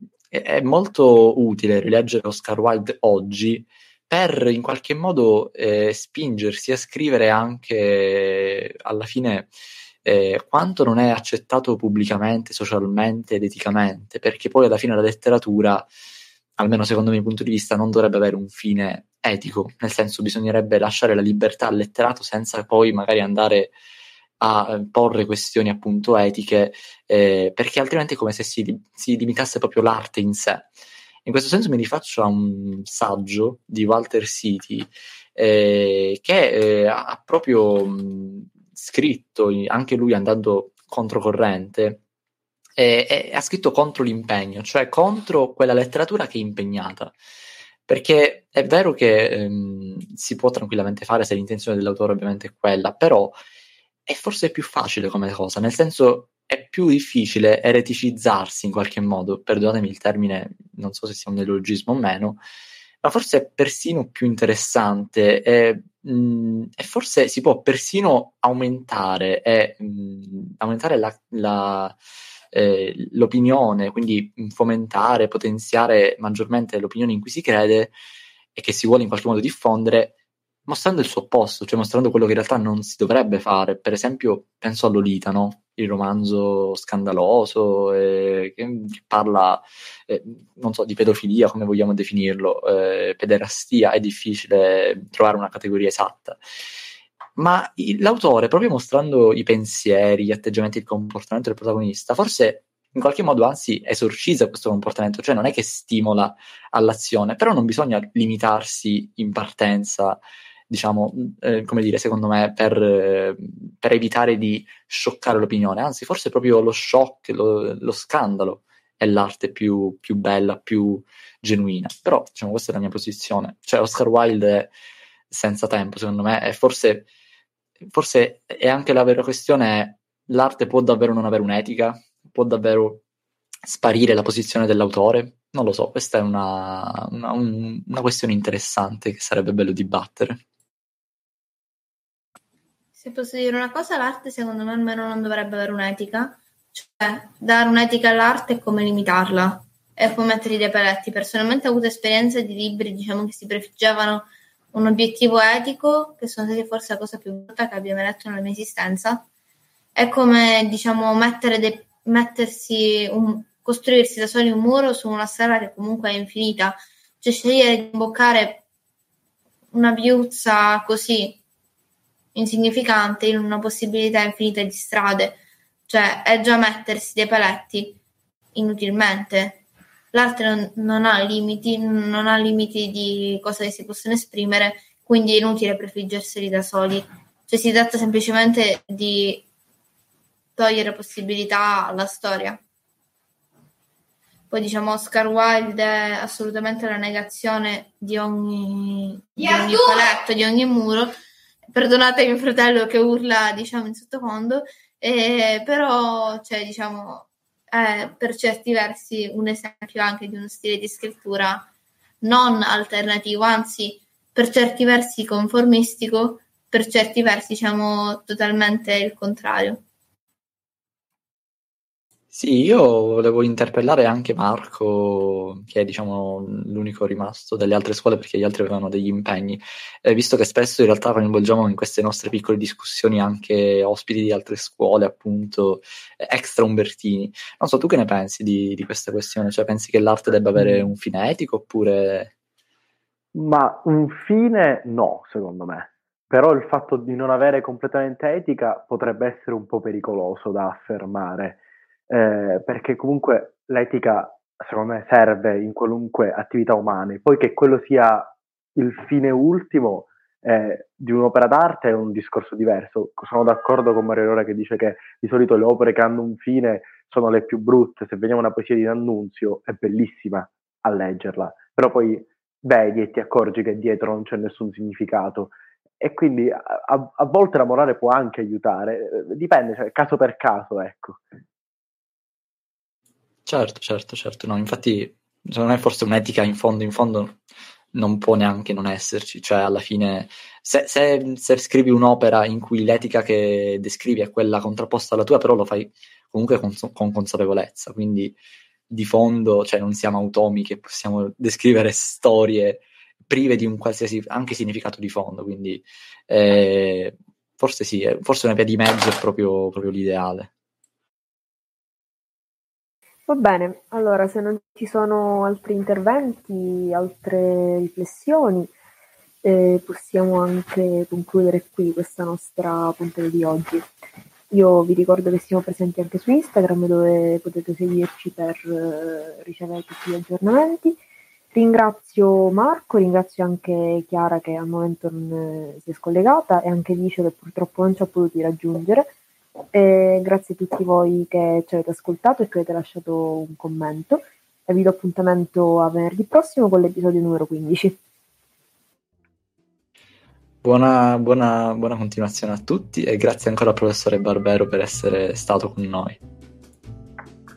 [0.42, 3.64] è molto utile rileggere Oscar Wilde oggi
[4.06, 9.48] per in qualche modo eh, spingersi a scrivere anche alla fine
[10.02, 15.86] eh, quanto non è accettato pubblicamente, socialmente ed eticamente, perché poi alla fine la letteratura,
[16.56, 20.22] almeno secondo il mio punto di vista, non dovrebbe avere un fine etico, nel senso
[20.22, 23.70] bisognerebbe lasciare la libertà al letterato senza poi magari andare
[24.92, 26.74] porre questioni appunto etiche,
[27.06, 30.58] eh, perché altrimenti è come se si, si limitasse proprio l'arte in sé.
[31.24, 34.86] In questo senso mi rifaccio a un saggio di Walter City
[35.34, 42.02] eh, che eh, ha proprio mh, scritto, anche lui andando controcorrente,
[42.76, 47.12] eh, ha scritto contro l'impegno, cioè contro quella letteratura che è impegnata.
[47.86, 52.94] Perché è vero che ehm, si può tranquillamente fare se l'intenzione dell'autore ovviamente è quella,
[52.94, 53.30] però
[54.04, 59.42] è forse più facile come cosa, nel senso è più difficile ereticizzarsi in qualche modo,
[59.42, 62.38] perdonatemi il termine, non so se sia un neologismo o meno,
[63.02, 69.76] ma forse è persino più interessante e, mh, e forse si può persino aumentare, e,
[69.78, 71.96] mh, aumentare la, la,
[72.50, 77.92] eh, l'opinione, quindi fomentare, potenziare maggiormente l'opinione in cui si crede
[78.54, 80.23] e che si vuole in qualche modo diffondere
[80.66, 83.78] mostrando il suo opposto, cioè mostrando quello che in realtà non si dovrebbe fare.
[83.78, 85.64] Per esempio, penso a Lolita, no?
[85.76, 89.60] il romanzo scandaloso eh, che, parla,
[90.06, 90.22] eh,
[90.56, 96.38] non so, di pedofilia, come vogliamo definirlo, eh, pederastia, è difficile trovare una categoria esatta.
[97.36, 102.66] Ma l'autore, proprio mostrando i pensieri, gli atteggiamenti, il comportamento del protagonista, forse
[102.96, 106.36] in qualche modo anzi esorcizza questo comportamento, cioè non è che stimola
[106.70, 110.20] all'azione, però non bisogna limitarsi in partenza
[110.74, 113.36] diciamo, eh, come dire, secondo me, per,
[113.78, 118.64] per, evitare di scioccare l'opinione, anzi, forse proprio lo shock, lo, lo scandalo
[118.98, 121.00] è l'arte più, più, bella, più
[121.40, 121.88] genuina.
[122.02, 123.58] Però, diciamo, questa è la mia posizione.
[123.62, 124.70] Cioè, Oscar Wilde è
[125.28, 127.06] senza tempo, secondo me, e forse,
[127.90, 129.96] forse è anche la vera questione è
[130.28, 131.94] l'arte può davvero non avere un'etica?
[132.32, 133.04] Può davvero
[133.62, 135.42] sparire la posizione dell'autore?
[135.52, 140.48] Non lo so, questa è una, una, un, una questione interessante che sarebbe bello dibattere.
[143.04, 146.40] Se posso dire una cosa, l'arte secondo me almeno non dovrebbe avere un'etica,
[146.72, 149.62] cioè dare un'etica all'arte è come limitarla,
[149.94, 151.12] è come mettere dei paletti.
[151.12, 154.24] Personalmente ho avuto esperienze di libri diciamo, che si prefiggevano
[154.72, 158.30] un obiettivo etico, che sono stati forse la cosa più brutta che abbia mai letto
[158.30, 159.28] nella mia esistenza.
[159.92, 161.14] È come diciamo
[161.60, 166.74] de- mettersi un, costruirsi da soli un muro su una strada che comunque è infinita,
[167.20, 168.64] cioè scegliere di imboccare
[169.72, 171.43] una viuzza così
[172.34, 175.38] insignificante in una possibilità infinita di strade,
[175.86, 177.96] cioè è già mettersi dei paletti
[178.54, 179.66] inutilmente.
[180.12, 185.34] L'arte non, non ha limiti, non ha limiti di cosa che si possono esprimere, quindi
[185.34, 187.04] è inutile prefiggerseli da soli.
[187.46, 189.44] Cioè si tratta semplicemente di
[190.54, 192.58] togliere possibilità alla storia.
[194.48, 200.66] Poi diciamo Oscar Wilde è assolutamente la negazione di ogni, di ogni paletto, di ogni
[200.66, 201.12] muro,
[201.72, 204.64] perdonate mio fratello che urla diciamo in sottofondo,
[204.98, 207.28] eh, però cioè, diciamo,
[207.64, 211.68] è per certi versi un esempio anche di uno stile di scrittura
[212.20, 214.00] non alternativo, anzi
[214.32, 219.84] per certi versi conformistico, per certi versi diciamo totalmente il contrario.
[222.36, 228.40] Sì, io volevo interpellare anche Marco, che è diciamo l'unico rimasto delle altre scuole perché
[228.40, 229.62] gli altri avevano degli impegni,
[230.02, 234.32] eh, visto che spesso in realtà coinvolgiamo in queste nostre piccole discussioni anche ospiti di
[234.32, 235.82] altre scuole, appunto,
[236.18, 237.32] eh, extra umbertini.
[237.60, 239.52] Non so, tu che ne pensi di, di questa questione?
[239.52, 242.38] Cioè, pensi che l'arte debba avere un fine etico oppure...
[243.34, 245.98] Ma un fine no, secondo me.
[246.26, 251.60] Però il fatto di non avere completamente etica potrebbe essere un po' pericoloso da affermare
[252.08, 254.28] eh, perché comunque l'etica
[254.68, 258.26] secondo me serve in qualunque attività umana, poi che quello sia
[258.74, 260.08] il fine ultimo
[260.42, 263.12] eh, di un'opera d'arte è un discorso diverso.
[263.28, 266.36] Sono d'accordo con Mario Rora che dice che di solito le opere che hanno un
[266.38, 268.06] fine sono le più brutte.
[268.08, 270.48] Se vediamo una poesia di D'Annunzio è bellissima
[270.86, 272.26] a leggerla, però poi
[272.60, 275.50] vedi e ti accorgi che dietro non c'è nessun significato.
[275.96, 278.98] E quindi a, a, a volte la morale può anche aiutare,
[279.30, 281.20] eh, dipende, cioè, caso per caso, ecco.
[283.48, 284.48] Certo, certo, certo.
[284.48, 285.02] No, infatti,
[285.50, 287.40] secondo me forse un'etica in fondo, in fondo
[287.92, 289.42] non può neanche non esserci.
[289.42, 290.28] Cioè, alla fine,
[290.62, 295.38] se, se, se scrivi un'opera in cui l'etica che descrivi è quella contrapposta alla tua,
[295.40, 295.92] però lo fai
[296.30, 297.92] comunque con, con consapevolezza.
[297.92, 298.34] Quindi,
[298.86, 302.80] di fondo, cioè, non siamo automi che possiamo descrivere storie
[303.28, 305.44] prive di un qualsiasi anche significato di fondo.
[305.44, 305.84] Quindi,
[306.26, 307.18] eh,
[307.56, 310.54] forse sì, forse una via di mezzo è proprio, proprio l'ideale.
[313.34, 318.64] Va bene, allora se non ci sono altri interventi, altre riflessioni,
[319.42, 323.82] eh, possiamo anche concludere qui questa nostra puntata di oggi.
[324.50, 329.82] Io vi ricordo che siamo presenti anche su Instagram dove potete seguirci per eh, ricevere
[329.82, 330.96] tutti gli aggiornamenti.
[331.54, 335.32] Ringrazio Marco, ringrazio anche Chiara che al momento non
[335.76, 339.08] eh, si è scollegata e anche Licio che purtroppo non ci ha potuti raggiungere.
[339.70, 344.22] E grazie a tutti voi che ci avete ascoltato e che avete lasciato un commento.
[344.66, 348.00] E vi do appuntamento a venerdì prossimo con l'episodio numero 15.
[350.62, 355.74] Buona, buona, buona continuazione a tutti e grazie ancora al professore Barbero per essere stato
[355.74, 356.18] con noi.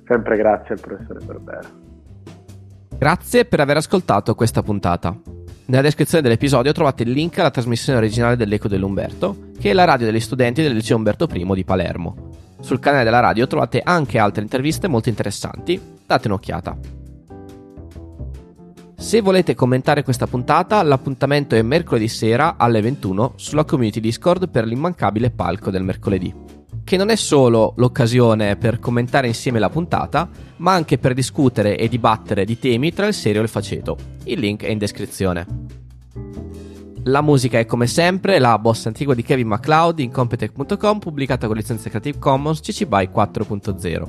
[0.04, 1.68] Sempre grazie al professore Barbero.
[2.98, 5.35] Grazie per aver ascoltato questa puntata.
[5.68, 10.06] Nella descrizione dell'episodio trovate il link alla trasmissione originale dell'Eco dell'Umberto, che è la radio
[10.06, 12.30] degli studenti del liceo Umberto I di Palermo.
[12.60, 16.78] Sul canale della radio trovate anche altre interviste molto interessanti, date un'occhiata.
[18.96, 24.64] Se volete commentare questa puntata, l'appuntamento è mercoledì sera alle 21 sulla community Discord per
[24.66, 26.45] l'immancabile palco del mercoledì.
[26.86, 31.88] Che non è solo l'occasione per commentare insieme la puntata, ma anche per discutere e
[31.88, 33.96] dibattere di temi tra il serio e il faceto.
[34.22, 35.46] Il link è in descrizione.
[37.02, 41.56] La musica è come sempre la boss antigua di Kevin MacLeod in Competech.com pubblicata con
[41.56, 44.06] licenza Creative Commons CC BY 4.0.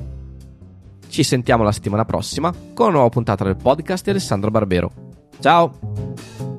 [1.08, 4.92] Ci sentiamo la settimana prossima con una nuova puntata del podcast di Alessandro Barbero.
[5.40, 6.57] Ciao!